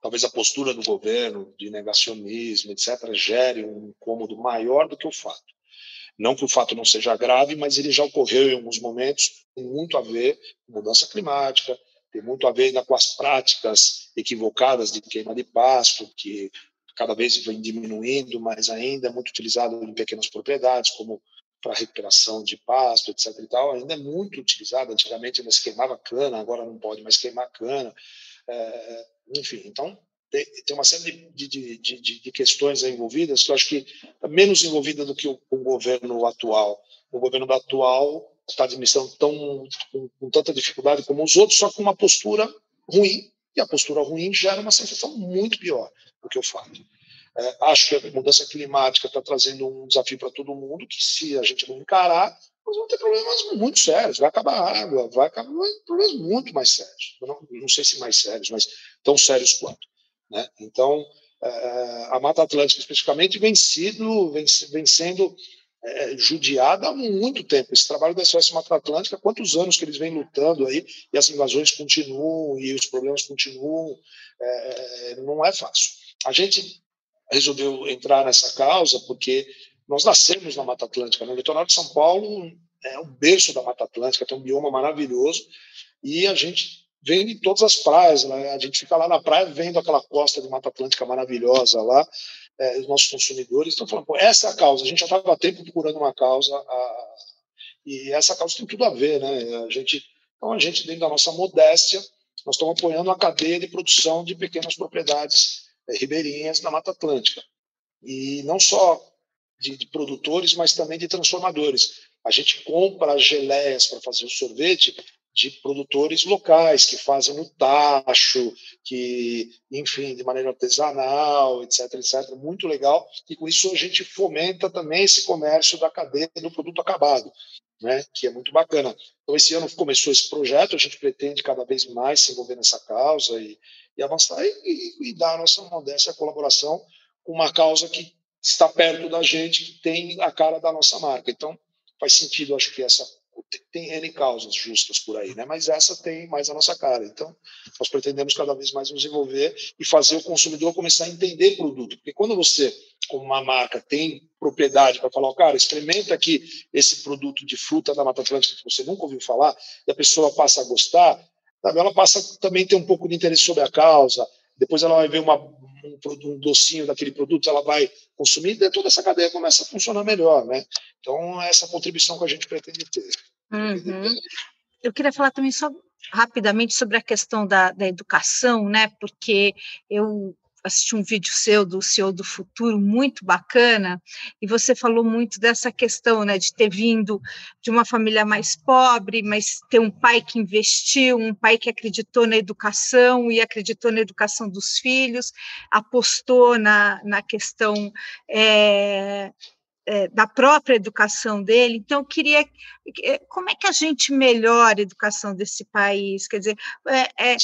[0.02, 5.12] Talvez a postura do governo de negacionismo, etc., gere um incômodo maior do que o
[5.12, 5.54] fato.
[6.18, 9.64] Não que o fato não seja grave, mas ele já ocorreu em alguns momentos, tem
[9.64, 10.38] muito a ver
[10.68, 11.78] com mudança climática,
[12.12, 16.52] tem muito a ver ainda com as práticas equivocadas de queima de pasto, que
[17.00, 21.22] cada vez vem diminuindo, mas ainda é muito utilizado em pequenas propriedades, como
[21.62, 23.39] para recuperação de pasto, etc.
[23.39, 24.91] E tal, ainda é muito utilizado.
[24.91, 27.95] Antigamente ainda se queimava cana, agora não pode mais queimar cana.
[28.50, 29.06] É,
[29.38, 29.97] enfim, então
[30.30, 33.86] tem, uma série de, de, de, de, questões envolvidas que eu acho que
[34.22, 36.84] é menos envolvida do que o, o governo atual.
[37.14, 41.82] O governo atual está administrando tão, com, com tanta dificuldade como os outros, só com
[41.82, 42.54] uma postura
[42.89, 45.91] ruim, e a postura ruim gera uma sensação muito pior
[46.22, 46.84] do que o fato.
[47.38, 51.38] É, acho que a mudança climática está trazendo um desafio para todo mundo, que se
[51.38, 54.18] a gente não encarar, nós vamos ter problemas muito sérios.
[54.18, 55.51] Vai acabar a água, vai acabar
[55.86, 57.18] problemas muito mais sérios.
[57.22, 58.68] Não, não sei se mais sérios, mas
[59.03, 59.88] tão sérios quanto.
[60.30, 60.47] Né?
[60.60, 61.05] Então,
[61.41, 65.36] é, a Mata Atlântica, especificamente, vem, sido, vem, vem sendo
[65.84, 67.74] é, judiada há muito tempo.
[67.74, 71.30] Esse trabalho da SOS Mata Atlântica, quantos anos que eles vêm lutando aí, e as
[71.30, 73.98] invasões continuam, e os problemas continuam,
[74.42, 75.92] é, não é fácil.
[76.26, 76.82] A gente
[77.32, 79.48] resolveu entrar nessa causa porque
[79.88, 81.26] nós nascemos na Mata Atlântica.
[81.26, 81.38] No né?
[81.38, 82.52] litoral de São Paulo
[82.84, 85.46] é um berço da Mata Atlântica, tem um bioma maravilhoso
[86.04, 88.24] e a gente vem de todas as praias.
[88.24, 88.52] Né?
[88.52, 92.08] A gente fica lá na praia vendo aquela costa de Mata Atlântica maravilhosa lá.
[92.60, 94.84] É, os nossos consumidores estão falando, essa é a causa.
[94.84, 97.16] A gente já estava há tempo procurando uma causa a,
[97.86, 99.64] e essa causa tem tudo a ver, né?
[99.66, 100.03] A gente,
[100.38, 101.99] então a gente dentro da nossa modéstia,
[102.45, 107.41] nós estamos apoiando a cadeia de produção de pequenas propriedades é, ribeirinhas na Mata Atlântica.
[108.03, 109.01] E não só
[109.60, 112.01] de, de, produtores, mas também de transformadores.
[112.26, 114.95] A gente compra as geleias para fazer o sorvete
[115.34, 118.54] de produtores locais que fazem no tacho,
[118.84, 122.30] que, enfim, de maneira artesanal, etc, etc.
[122.36, 123.08] Muito legal.
[123.30, 127.32] E com isso a gente fomenta também esse comércio da cadeia do produto acabado,
[127.82, 128.04] né?
[128.14, 128.96] Que é muito bacana.
[129.24, 132.80] Então esse ano começou esse projeto, a gente pretende cada vez mais se envolver nessa
[132.80, 133.58] causa e,
[133.98, 136.84] e avançar e, e, e dar a nossa modéstia colaboração
[137.24, 141.30] com uma causa que está perto da gente, que tem a cara da nossa marca.
[141.30, 141.58] Então
[142.00, 143.06] faz sentido, acho que essa
[143.72, 145.46] tem N causas justas por aí, né?
[145.46, 147.06] mas essa tem mais a nossa cara.
[147.06, 147.36] Então,
[147.80, 151.98] nós pretendemos cada vez mais nos envolver e fazer o consumidor começar a entender produto.
[151.98, 152.76] Porque quando você,
[153.08, 158.04] como uma marca, tem propriedade para falar, cara, experimenta aqui esse produto de fruta da
[158.04, 159.56] Mata Atlântica que você nunca ouviu falar,
[159.88, 161.20] e a pessoa passa a gostar,
[161.62, 161.80] sabe?
[161.80, 164.26] ela passa também a ter um pouco de interesse sobre a causa,
[164.58, 165.38] depois ela vai ver uma,
[165.84, 170.46] um, um, docinho daquele produto, ela vai consumir, toda essa cadeia começa a funcionar melhor,
[170.46, 170.66] né?
[171.00, 173.10] Então, essa contribuição que a gente pretende ter.
[173.52, 174.16] Uhum.
[174.84, 175.70] Eu queria falar também só
[176.12, 178.92] rapidamente sobre a questão da, da educação, né?
[179.00, 179.54] Porque
[179.90, 184.01] eu assisti um vídeo seu do CEO do Futuro muito bacana.
[184.41, 187.22] E você falou muito dessa questão, né, de ter vindo
[187.62, 192.28] de uma família mais pobre, mas ter um pai que investiu, um pai que acreditou
[192.28, 195.32] na educação e acreditou na educação dos filhos,
[195.72, 197.91] apostou na, na questão
[198.30, 199.32] é,
[199.86, 201.78] é, da própria educação dele.
[201.78, 202.46] Então, eu queria.
[203.04, 206.28] É, como é que a gente melhora a educação desse país?
[206.28, 206.58] Quer dizer,
[206.88, 207.36] é, é,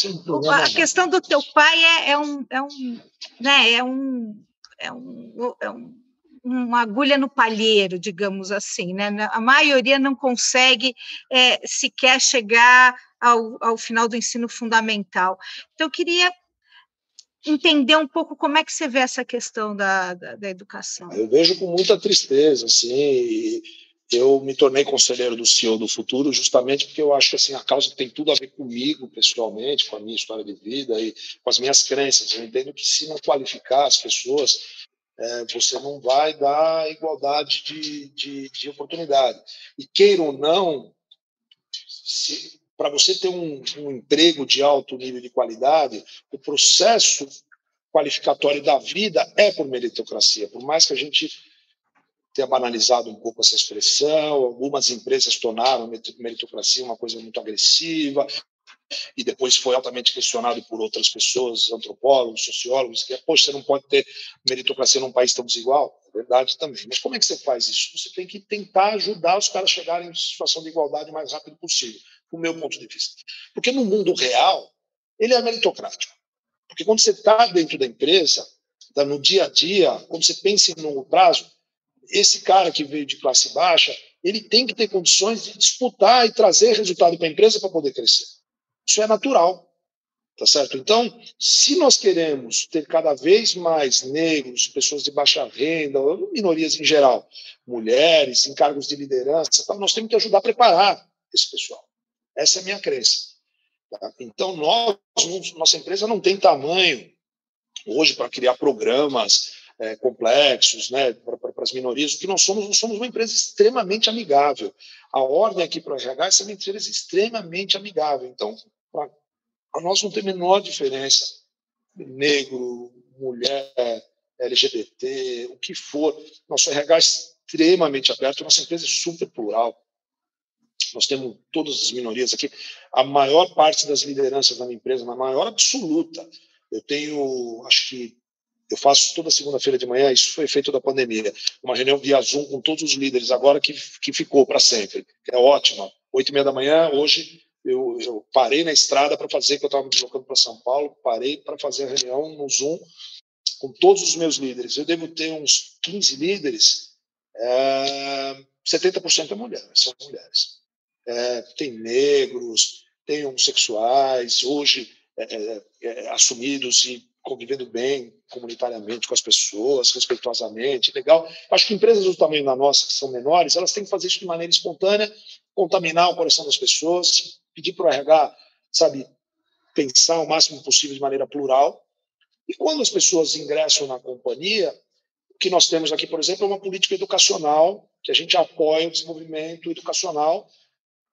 [0.52, 3.02] a questão do teu pai é, é, um, é, um,
[3.40, 4.44] né, é, um,
[4.80, 5.96] é, um, é um,
[6.44, 8.94] uma agulha no palheiro, digamos assim.
[8.94, 9.10] Né?
[9.32, 10.94] A maioria não consegue
[11.32, 15.38] é, sequer chegar ao, ao final do ensino fundamental.
[15.74, 16.32] Então, eu queria
[17.46, 21.12] entender um pouco como é que você vê essa questão da, da, da educação.
[21.12, 23.62] Eu vejo com muita tristeza, assim,
[24.12, 27.64] eu me tornei conselheiro do CEO do Futuro justamente porque eu acho que assim a
[27.64, 31.50] causa tem tudo a ver comigo pessoalmente, com a minha história de vida e com
[31.50, 32.32] as minhas crenças.
[32.34, 34.86] Eu entendo que se não qualificar as pessoas,
[35.18, 39.39] é, você não vai dar igualdade de, de, de oportunidade.
[39.78, 40.93] E queira ou não,
[41.72, 47.28] se, para você ter um, um, emprego de alto nível de qualidade, o processo
[47.92, 50.50] qualificatório da vida é por meritocracia.
[50.50, 51.32] Por mais que a gente
[52.34, 58.28] tenha banalizado um pouco essa expressão, algumas empresas tornaram a meritocracia uma coisa muito agressiva,
[59.18, 63.88] e depois foi altamente questionado por outras pessoas, antropólogos, sociólogos, que, poxa, você não pode
[63.88, 64.06] ter
[64.48, 65.98] meritocracia num país tão desigual.
[66.08, 66.86] É verdade também.
[66.88, 67.98] Mas como é que você faz isso?
[67.98, 71.32] Você tem que tentar ajudar os caras a chegarem em situação de igualdade o mais
[71.32, 72.00] rápido possível
[72.36, 73.16] do meu ponto de vista.
[73.54, 74.72] Porque no mundo real,
[75.20, 76.14] ele é meritocrático.
[76.68, 78.46] Porque quando você está dentro da empresa,
[78.94, 81.50] tá no dia a dia, quando você pensa em longo prazo,
[82.10, 86.34] esse cara que veio de classe baixa, ele tem que ter condições de disputar e
[86.34, 88.26] trazer resultado para a empresa para poder crescer.
[88.88, 89.66] Isso é natural.
[90.38, 90.76] Tá certo?
[90.76, 96.00] Então, se nós queremos ter cada vez mais negros, pessoas de baixa renda,
[96.34, 97.26] minorias em geral,
[97.66, 101.85] mulheres, em cargos de liderança, nós temos que ajudar a preparar esse pessoal.
[102.38, 103.36] Essa é a minha crença.
[103.90, 104.14] Tá?
[104.20, 104.98] Então, nós,
[105.56, 107.12] nossa empresa não tem tamanho
[107.86, 112.14] hoje para criar programas é, complexos né, para as minorias.
[112.14, 114.74] O que nós somos, nós somos uma empresa extremamente amigável.
[115.12, 118.28] A ordem aqui para o RH é uma empresa extremamente amigável.
[118.28, 118.56] Então,
[118.92, 121.46] para nós não tem a menor diferença
[121.96, 123.72] negro, mulher,
[124.40, 126.16] LGBT, o que for.
[126.50, 129.78] Nosso RH é extremamente aberto, nossa empresa é super plural.
[130.96, 132.50] Nós temos todas as minorias aqui.
[132.91, 136.28] A maior parte das lideranças da minha empresa, na maior absoluta,
[136.72, 138.18] eu tenho, acho que
[138.72, 141.32] eu faço toda segunda-feira de manhã, isso foi feito da pandemia,
[141.62, 145.38] uma reunião via Zoom com todos os líderes, agora que, que ficou para sempre, é
[145.38, 145.91] ótima.
[146.12, 149.68] Oito e meia da manhã, hoje eu, eu parei na estrada para fazer, que eu
[149.68, 152.80] estava me deslocando para São Paulo, parei para fazer a reunião no Zoom
[153.60, 154.78] com todos os meus líderes.
[154.78, 156.91] Eu devo ter uns 15 líderes,
[157.36, 160.64] é, 70% é mulher, são mulheres
[161.08, 169.14] é, tem negros, tem homossexuais, hoje é, é, é, assumidos e convivendo bem comunitariamente com
[169.14, 171.28] as pessoas, respeitosamente, legal.
[171.49, 174.20] Acho que empresas do tamanho da nossa, que são menores, elas têm que fazer isso
[174.20, 175.12] de maneira espontânea,
[175.53, 178.36] contaminar o coração das pessoas, pedir para o RH,
[178.72, 179.08] sabe,
[179.74, 181.84] pensar o máximo possível de maneira plural.
[182.47, 184.72] E quando as pessoas ingressam na companhia,
[185.32, 188.88] o que nós temos aqui, por exemplo, é uma política educacional, que a gente apoia
[188.88, 190.47] o desenvolvimento educacional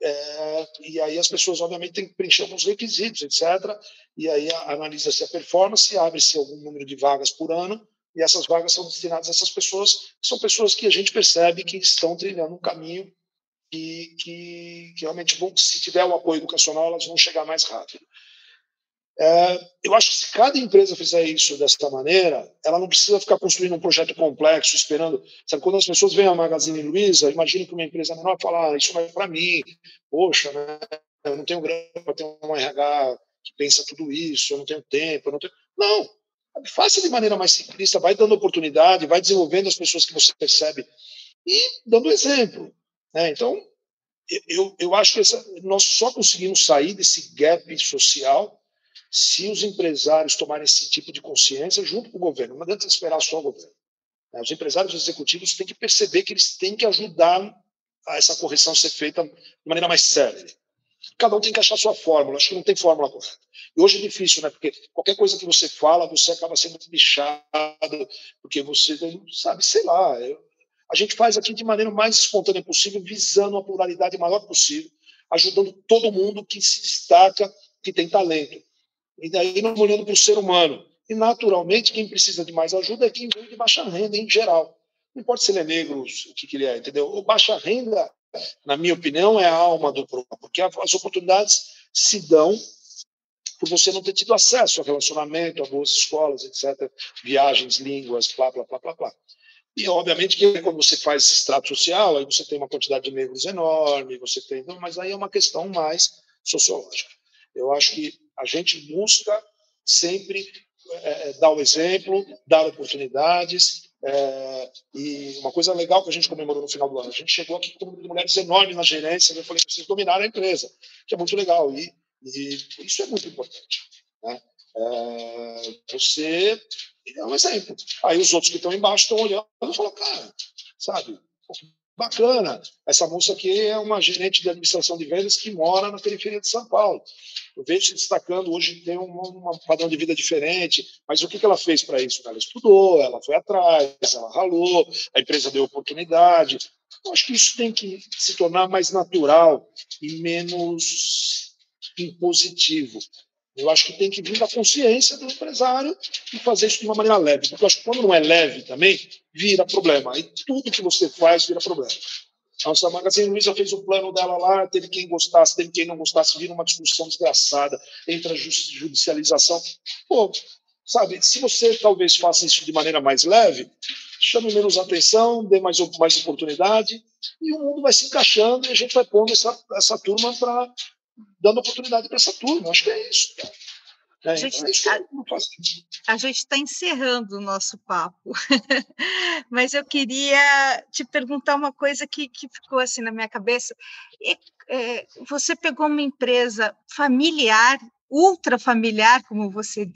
[0.03, 3.79] é, e aí as pessoas, obviamente, têm que preencher alguns requisitos, etc.
[4.17, 8.73] E aí analisa-se a performance, abre-se algum número de vagas por ano, e essas vagas
[8.73, 12.55] são destinadas a essas pessoas, que são pessoas que a gente percebe que estão trilhando
[12.55, 13.11] um caminho
[13.71, 18.05] que, que, que realmente vão, se tiver o apoio educacional, elas vão chegar mais rápido.
[19.19, 23.39] É, eu acho que se cada empresa fizer isso dessa maneira, ela não precisa ficar
[23.39, 25.23] construindo um projeto complexo, esperando.
[25.47, 28.77] Sabe, quando as pessoas veem a Magazine Luiza, imagina que uma empresa menor fala: ah,
[28.77, 29.63] Isso não é para mim,
[30.11, 30.79] poxa, né?
[31.25, 34.83] eu não tenho grana para ter um RH que pensa tudo isso, eu não tenho
[34.83, 35.53] tempo, eu não tenho.
[35.77, 36.09] Não,
[36.67, 40.87] faça de maneira mais simplista, vai dando oportunidade, vai desenvolvendo as pessoas que você percebe
[41.47, 42.75] e dando exemplo.
[43.15, 43.31] Né?
[43.31, 43.61] Então,
[44.49, 48.62] eu, eu acho que essa, nós só conseguimos sair desse gap social
[49.15, 52.55] se os empresários tomarem esse tipo de consciência junto com o governo.
[52.55, 53.71] Não adianta esperar só o governo.
[54.33, 54.41] Né?
[54.41, 57.55] Os empresários executivos têm que perceber que eles têm que ajudar
[58.09, 59.31] a essa correção ser feita de
[59.67, 60.47] maneira mais séria.
[61.19, 62.39] Cada um tem que achar sua fórmula.
[62.39, 63.37] Acho que não tem fórmula correta.
[63.77, 64.49] E hoje é difícil, né?
[64.49, 68.09] Porque qualquer coisa que você fala, você acaba sendo bichado,
[68.41, 68.97] porque você,
[69.31, 70.19] sabe, sei lá.
[70.21, 70.43] Eu,
[70.91, 74.91] a gente faz aqui de maneira mais espontânea possível, visando a pluralidade maior possível,
[75.31, 77.53] ajudando todo mundo que se destaca,
[77.83, 78.72] que tem talento.
[79.19, 80.85] E daí não olhando para o ser humano.
[81.09, 84.79] E, naturalmente, quem precisa de mais ajuda é quem veio de baixa renda em geral.
[85.15, 87.07] Não importa se ele é negro, o que, que ele é, entendeu?
[87.07, 88.11] O baixa renda,
[88.65, 92.59] na minha opinião, é a alma do problema, porque as oportunidades se dão
[93.61, 96.91] por você não ter tido acesso a relacionamento, a boas escolas, etc.,
[97.23, 99.13] viagens, línguas, blá, blá, blá, blá, blá.
[99.77, 103.15] E, obviamente, que quando você faz esse extrato social, aí você tem uma quantidade de
[103.15, 104.65] negros enorme, você tem...
[104.81, 107.11] Mas aí é uma questão mais sociológica.
[107.55, 109.43] Eu acho que a gente busca
[109.87, 110.45] sempre
[110.91, 113.91] é, é, dar o exemplo, dar oportunidades.
[114.05, 117.31] É, e uma coisa legal que a gente comemorou no final do ano, a gente
[117.31, 120.69] chegou aqui com um de mulheres enorme na gerência, eu falei, vocês dominaram a empresa,
[121.07, 121.73] que é muito legal.
[121.73, 123.89] E, e isso é muito importante.
[124.25, 124.43] Né?
[124.77, 126.61] É, você
[127.17, 127.77] é um exemplo.
[128.05, 130.35] Aí os outros que estão embaixo estão olhando e falam, cara,
[130.79, 131.17] sabe,
[131.97, 132.61] bacana.
[132.87, 136.49] Essa moça aqui é uma gerente de administração de vendas que mora na periferia de
[136.49, 137.03] São Paulo.
[137.57, 141.39] Eu vejo se destacando, hoje tem um, um padrão de vida diferente, mas o que,
[141.39, 142.23] que ela fez para isso?
[142.27, 146.59] Ela estudou, ela foi atrás, ela ralou, a empresa deu oportunidade.
[147.05, 149.69] Eu acho que isso tem que se tornar mais natural
[150.01, 151.53] e menos
[151.99, 152.99] impositivo.
[153.57, 155.97] Eu acho que tem que vir da consciência do empresário
[156.33, 157.49] e fazer isso de uma maneira leve.
[157.49, 158.99] Porque eu acho que quando não é leve também,
[159.35, 160.19] vira problema.
[160.19, 161.91] E tudo que você faz vira problema.
[162.65, 165.97] Nossa, a Magazine Luiza fez o plano dela lá, teve quem gostasse, teve quem não
[165.97, 169.61] gostasse, vira uma discussão desgraçada, entra a judicialização.
[170.09, 170.31] Pô,
[170.85, 173.69] sabe, se você talvez faça isso de maneira mais leve,
[174.21, 177.03] chame menos atenção, dê mais, mais oportunidade,
[177.41, 180.73] e o mundo vai se encaixando e a gente vai pondo essa, essa turma para
[181.41, 182.71] dando oportunidade para essa turma.
[182.71, 183.35] Acho que é isso.
[184.25, 184.71] É, a gente então,
[186.31, 188.33] está encerrando o nosso papo,
[189.51, 193.75] mas eu queria te perguntar uma coisa que, que ficou assim na minha cabeça.
[194.21, 199.91] E, é, você pegou uma empresa familiar, ultra familiar, como você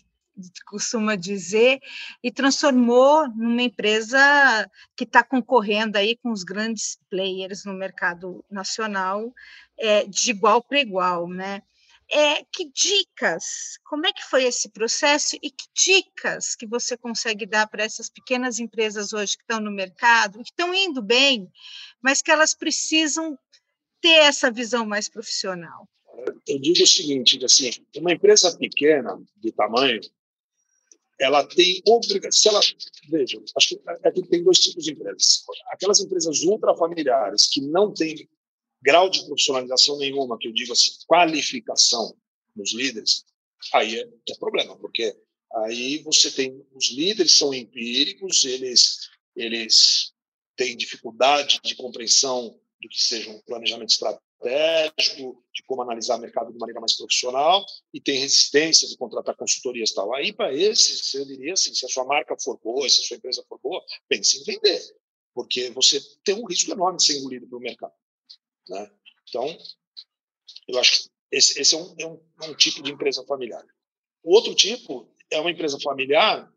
[0.67, 1.81] costuma dizer,
[2.23, 9.33] e transformou numa empresa que está concorrendo aí com os grandes players no mercado nacional
[9.79, 11.63] é, de igual para igual, né?
[12.09, 17.45] É, que dicas, como é que foi esse processo e que dicas que você consegue
[17.45, 21.51] dar para essas pequenas empresas hoje que estão no mercado, que estão indo bem,
[22.01, 23.37] mas que elas precisam
[24.01, 25.89] ter essa visão mais profissional?
[26.47, 30.01] Eu digo o seguinte, assim, uma empresa pequena de tamanho,
[31.19, 32.61] ela tem obrigação, ela,
[33.09, 35.45] veja, acho que aqui tem dois tipos de empresas.
[35.69, 38.29] Aquelas empresas ultrafamiliares que não têm
[38.83, 42.15] grau de profissionalização nenhuma, que eu digo assim, qualificação
[42.55, 43.25] nos líderes,
[43.73, 45.17] aí é, é problema, porque
[45.65, 50.13] aí você tem os líderes são empíricos, eles eles
[50.57, 53.91] têm dificuldade de compreensão do que seja um planejamento
[54.37, 59.37] estratégico, de como analisar o mercado de maneira mais profissional e tem resistência de contratar
[59.37, 60.15] consultorias tal.
[60.15, 63.17] Aí, para esses, eu diria assim, se a sua marca for boa, se a sua
[63.17, 64.81] empresa for boa, pense em vender,
[65.35, 67.95] porque você tem um risco enorme de ser engolido pelo mercado.
[68.69, 68.91] Né?
[69.29, 69.59] Então,
[70.69, 73.65] eu acho que esse, esse é, um, é, um, é um tipo de empresa familiar.
[74.23, 76.53] O outro tipo é uma empresa familiar,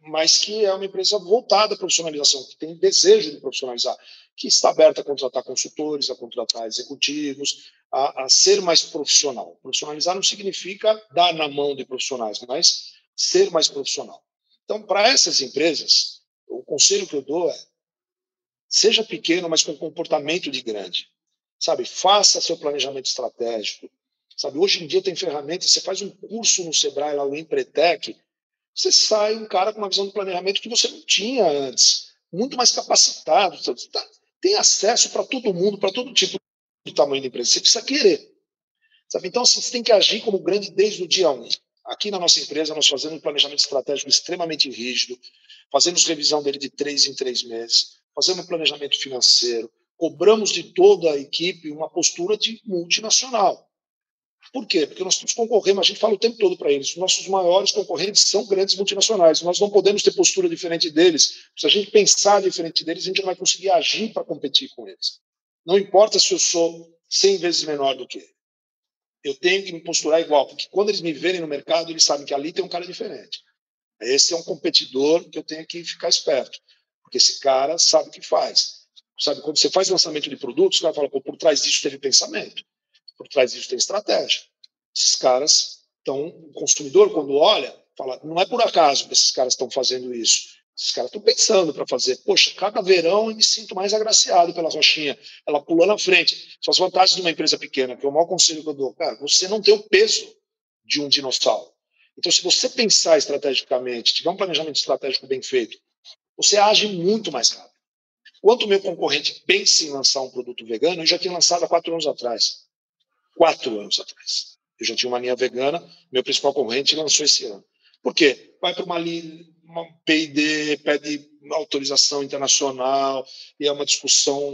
[0.00, 3.96] mas que é uma empresa voltada à profissionalização, que tem desejo de profissionalizar,
[4.36, 9.58] que está aberta a contratar consultores, a contratar executivos, a, a, ser mais profissional.
[9.62, 14.22] Profissionalizar não significa dar na mão de profissionais, mas ser mais profissional.
[14.64, 17.66] Então, para essas empresas, o conselho que eu dou é
[18.68, 21.08] Seja pequeno, mas com comportamento de grande.
[21.58, 21.84] Sabe?
[21.84, 23.90] Faça seu planejamento estratégico.
[24.36, 24.58] Sabe?
[24.58, 28.16] Hoje em dia tem ferramentas, você faz um curso no Sebrae, lá no Empretec,
[28.76, 32.58] você sai um cara com uma visão de planejamento que você não tinha antes, muito
[32.58, 33.56] mais capacitado.
[33.90, 34.06] Tá,
[34.40, 36.38] tem acesso para todo mundo, para todo tipo
[36.86, 37.50] de tamanho de empresa.
[37.50, 38.36] Você precisa querer.
[39.08, 39.28] Sabe?
[39.28, 41.48] Então, assim, você tem que agir como grande desde o dia 1.
[41.86, 45.18] Aqui na nossa empresa, nós fazemos um planejamento estratégico extremamente rígido,
[45.72, 51.12] fazemos revisão dele de três em três meses, fazemos um planejamento financeiro, cobramos de toda
[51.12, 53.65] a equipe uma postura de multinacional.
[54.52, 54.86] Por quê?
[54.86, 57.72] Porque nós estamos concorrendo, a gente fala o tempo todo para eles, os nossos maiores
[57.72, 61.48] concorrentes são grandes multinacionais, nós não podemos ter postura diferente deles.
[61.56, 64.86] Se a gente pensar diferente deles, a gente não vai conseguir agir para competir com
[64.88, 65.20] eles.
[65.64, 68.36] Não importa se eu sou 100 vezes menor do que ele.
[69.24, 72.24] Eu tenho que me posturar igual, porque quando eles me verem no mercado, eles sabem
[72.24, 73.40] que ali tem um cara diferente.
[74.00, 76.58] Esse é um competidor que eu tenho que ficar esperto,
[77.02, 78.86] porque esse cara sabe o que faz.
[79.18, 82.62] Sabe, quando você faz lançamento de produtos, o cara fala, por trás disso teve pensamento
[83.16, 84.42] por trás disso tem estratégia.
[84.94, 89.54] Esses caras estão, o consumidor, quando olha, fala, não é por acaso que esses caras
[89.54, 90.56] estão fazendo isso.
[90.76, 92.16] Esses caras estão pensando para fazer.
[92.18, 95.18] Poxa, cada verão eu me sinto mais agraciado pela Rochinha.
[95.46, 96.58] Ela pula na frente.
[96.62, 98.94] São as vantagens de uma empresa pequena, que é o maior conselho que eu dou.
[98.94, 100.30] Cara, você não tem o peso
[100.84, 101.72] de um dinossauro.
[102.18, 105.78] Então, se você pensar estrategicamente, tiver um planejamento estratégico bem feito,
[106.36, 107.74] você age muito mais rápido.
[108.42, 111.68] Quanto o meu concorrente pensa em lançar um produto vegano, eu já tinha lançado há
[111.68, 112.65] quatro anos atrás
[113.36, 114.56] quatro anos atrás.
[114.78, 117.64] Eu já tinha uma linha vegana, meu principal concorrente lançou esse ano.
[118.02, 118.56] Por quê?
[118.60, 123.26] Vai para uma, uma PID, pede autorização internacional,
[123.58, 124.52] e é uma discussão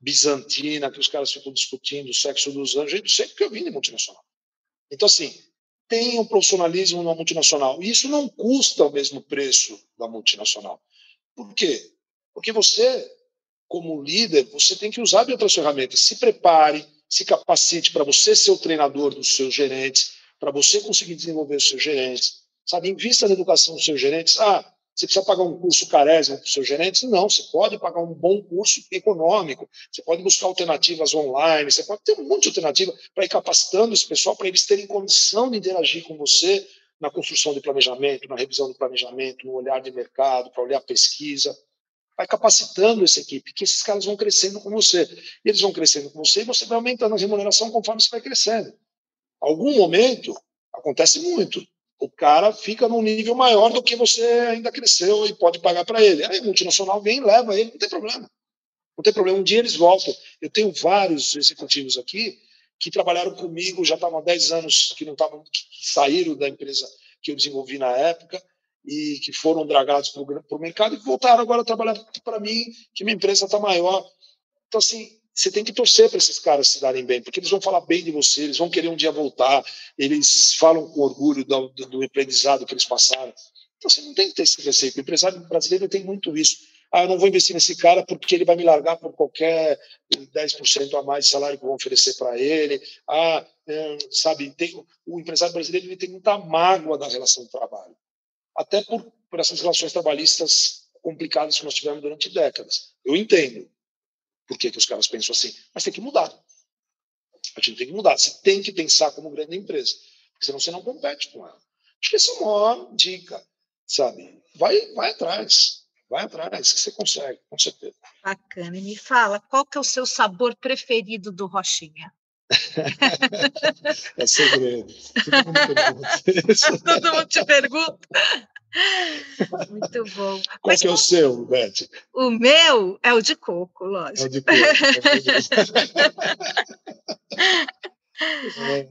[0.00, 3.64] bizantina, que os caras ficam discutindo o sexo dos anjos, gente, sempre que eu vim
[3.64, 4.22] de multinacional.
[4.90, 5.32] Então, assim,
[5.88, 7.82] tem um profissionalismo na multinacional.
[7.82, 10.82] E isso não custa o mesmo preço da multinacional.
[11.34, 11.92] Por quê?
[12.34, 13.10] Porque você,
[13.68, 16.00] como líder, você tem que usar de outras ferramentas.
[16.00, 21.14] Se prepare, se capacite para você ser o treinador dos seus gerentes, para você conseguir
[21.14, 22.44] desenvolver os seus gerentes.
[22.64, 24.40] Sabe, invista na educação dos seus gerentes.
[24.40, 24.64] Ah,
[24.94, 27.02] você precisa pagar um curso carésimo para os seus gerentes?
[27.02, 32.00] Não, você pode pagar um bom curso econômico, você pode buscar alternativas online, você pode
[32.02, 35.58] ter um monte de alternativa para ir capacitando esse pessoal, para eles terem condição de
[35.58, 36.66] interagir com você
[36.98, 41.54] na construção de planejamento, na revisão do planejamento, no olhar de mercado, para olhar pesquisa
[42.16, 45.08] vai capacitando essa equipe, que esses caras vão crescendo com você.
[45.44, 48.72] Eles vão crescendo com você e você vai aumentando a remuneração conforme você vai crescendo.
[49.40, 50.34] Algum momento,
[50.72, 51.66] acontece muito,
[51.98, 56.02] o cara fica num nível maior do que você ainda cresceu e pode pagar para
[56.02, 56.24] ele.
[56.24, 58.30] Aí a multinacional vem leva ele, não tem problema.
[58.96, 60.14] Não tem problema, um dia eles voltam.
[60.40, 62.38] Eu tenho vários executivos aqui
[62.78, 66.88] que trabalharam comigo, já estavam há 10 anos que não estavam, que saíram da empresa
[67.22, 68.42] que eu desenvolvi na época,
[68.84, 71.94] e que foram dragados para o mercado e voltaram agora a trabalhar
[72.24, 72.64] para mim,
[72.94, 74.04] que minha empresa está maior.
[74.68, 77.60] Então, assim, você tem que torcer para esses caras se darem bem, porque eles vão
[77.60, 79.64] falar bem de você, eles vão querer um dia voltar,
[79.96, 83.32] eles falam com orgulho do, do, do aprendizado que eles passaram.
[83.78, 84.92] Então, você não tem que ter esse receio.
[84.96, 86.56] O empresário brasileiro tem muito isso.
[86.92, 89.80] Ah, eu não vou investir nesse cara porque ele vai me largar por qualquer
[90.14, 92.80] 10% a mais de salário que vão oferecer para ele.
[93.08, 97.96] Ah, é, sabe, tem, o empresário brasileiro ele tem muita mágoa da relação de trabalho
[98.56, 102.94] até por, por essas relações trabalhistas complicadas que nós tivemos durante décadas.
[103.04, 103.70] Eu entendo
[104.46, 106.32] por que, que os caras pensam assim, mas tem que mudar.
[107.56, 108.16] A gente tem que mudar.
[108.16, 109.94] Você tem que pensar como grande empresa,
[110.32, 111.60] porque senão você não compete com ela.
[112.00, 113.46] Acho que essa é a maior dica,
[113.86, 114.42] sabe?
[114.56, 117.94] Vai, vai atrás, vai atrás, que você consegue, com certeza.
[118.22, 118.76] Bacana.
[118.76, 122.12] E me fala, qual que é o seu sabor preferido do Rochinha?
[124.16, 124.90] é segredo.
[125.24, 126.22] Todo mundo pergunta
[126.84, 128.08] Todo mundo te pergunta.
[129.70, 130.40] Muito bom.
[130.60, 131.90] Qual Mas, que é o seu, Beth?
[132.14, 134.22] O meu é o de coco, lógico.
[134.22, 134.56] É o de coco.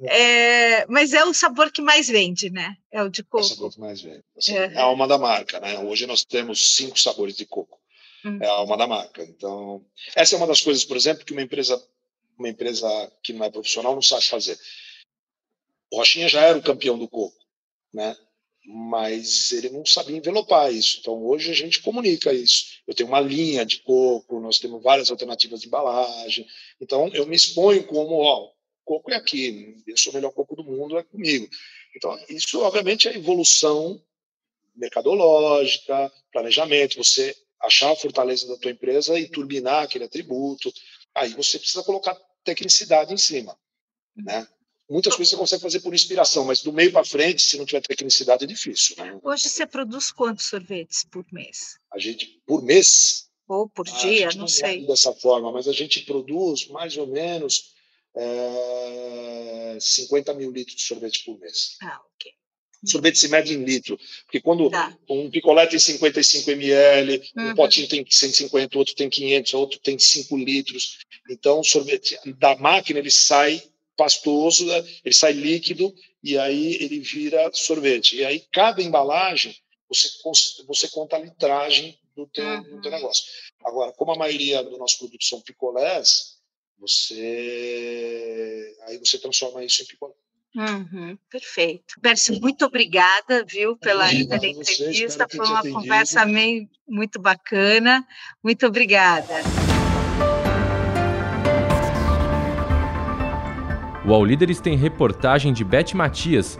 [0.03, 2.75] É, mas é o sabor que mais vende, né?
[2.91, 3.43] É o de coco.
[3.43, 4.21] É o sabor que mais vende.
[4.37, 4.73] Assim, é.
[4.73, 5.79] é a alma da marca, né?
[5.79, 7.79] Hoje nós temos cinco sabores de coco.
[8.25, 8.39] Hum.
[8.41, 9.23] É a alma da marca.
[9.23, 9.85] Então,
[10.15, 11.81] essa é uma das coisas, por exemplo, que uma empresa
[12.41, 12.87] uma empresa
[13.23, 14.59] que não é profissional não sabe fazer.
[15.91, 17.37] O Rochinha já era o campeão do coco,
[17.93, 18.15] né?
[18.65, 20.99] mas ele não sabia envelopar isso.
[20.99, 22.81] Então, hoje a gente comunica isso.
[22.85, 26.45] Eu tenho uma linha de coco, nós temos várias alternativas de embalagem.
[26.79, 28.51] Então, eu me exponho como, ó,
[28.85, 31.47] coco é aqui, eu sou o melhor coco do mundo, é comigo.
[31.95, 34.01] Então, isso, obviamente, é evolução
[34.75, 40.71] mercadológica, planejamento, você achar a fortaleza da tua empresa e turbinar aquele atributo.
[41.13, 43.57] Aí você precisa colocar tecnicidade em cima,
[44.15, 44.47] né?
[44.89, 47.79] Muitas coisas você consegue fazer por inspiração, mas do meio para frente, se não tiver
[47.81, 48.93] tecnicidade, é difícil.
[48.97, 49.17] Né?
[49.23, 51.77] Hoje você produz quantos sorvetes por mês?
[51.93, 53.29] A gente, por mês?
[53.47, 54.85] Ou por dia, não, não sei.
[54.85, 57.73] Dessa forma, mas a gente produz mais ou menos
[58.15, 61.77] é, 50 mil litros de sorvete por mês.
[61.81, 62.33] Ah, ok.
[62.83, 63.97] Sorvete se mede em litro.
[64.25, 64.95] Porque quando tá.
[65.09, 67.49] um picolé tem 55 ml, uhum.
[67.49, 70.99] um potinho tem 150, outro tem 500, outro tem 5 litros.
[71.29, 73.61] Então, o sorvete da máquina ele sai
[73.95, 74.83] pastoso, né?
[75.05, 75.93] ele sai líquido
[76.23, 78.17] e aí ele vira sorvete.
[78.17, 79.55] E aí cada embalagem
[79.87, 80.09] você
[80.65, 82.63] você conta a litragem do teu, uhum.
[82.63, 83.25] do teu negócio.
[83.63, 86.37] Agora, como a maioria do nosso produto são picolés,
[86.79, 90.13] você aí você transforma isso em picolé.
[90.55, 91.95] Uhum, perfeito.
[92.01, 95.25] Pércio, muito obrigada, viu, pela, pela entrevista.
[95.29, 98.05] Foi uma conversa meio, muito bacana.
[98.43, 99.33] Muito obrigada.
[104.05, 106.59] O All Líderes tem reportagem de Beth Matias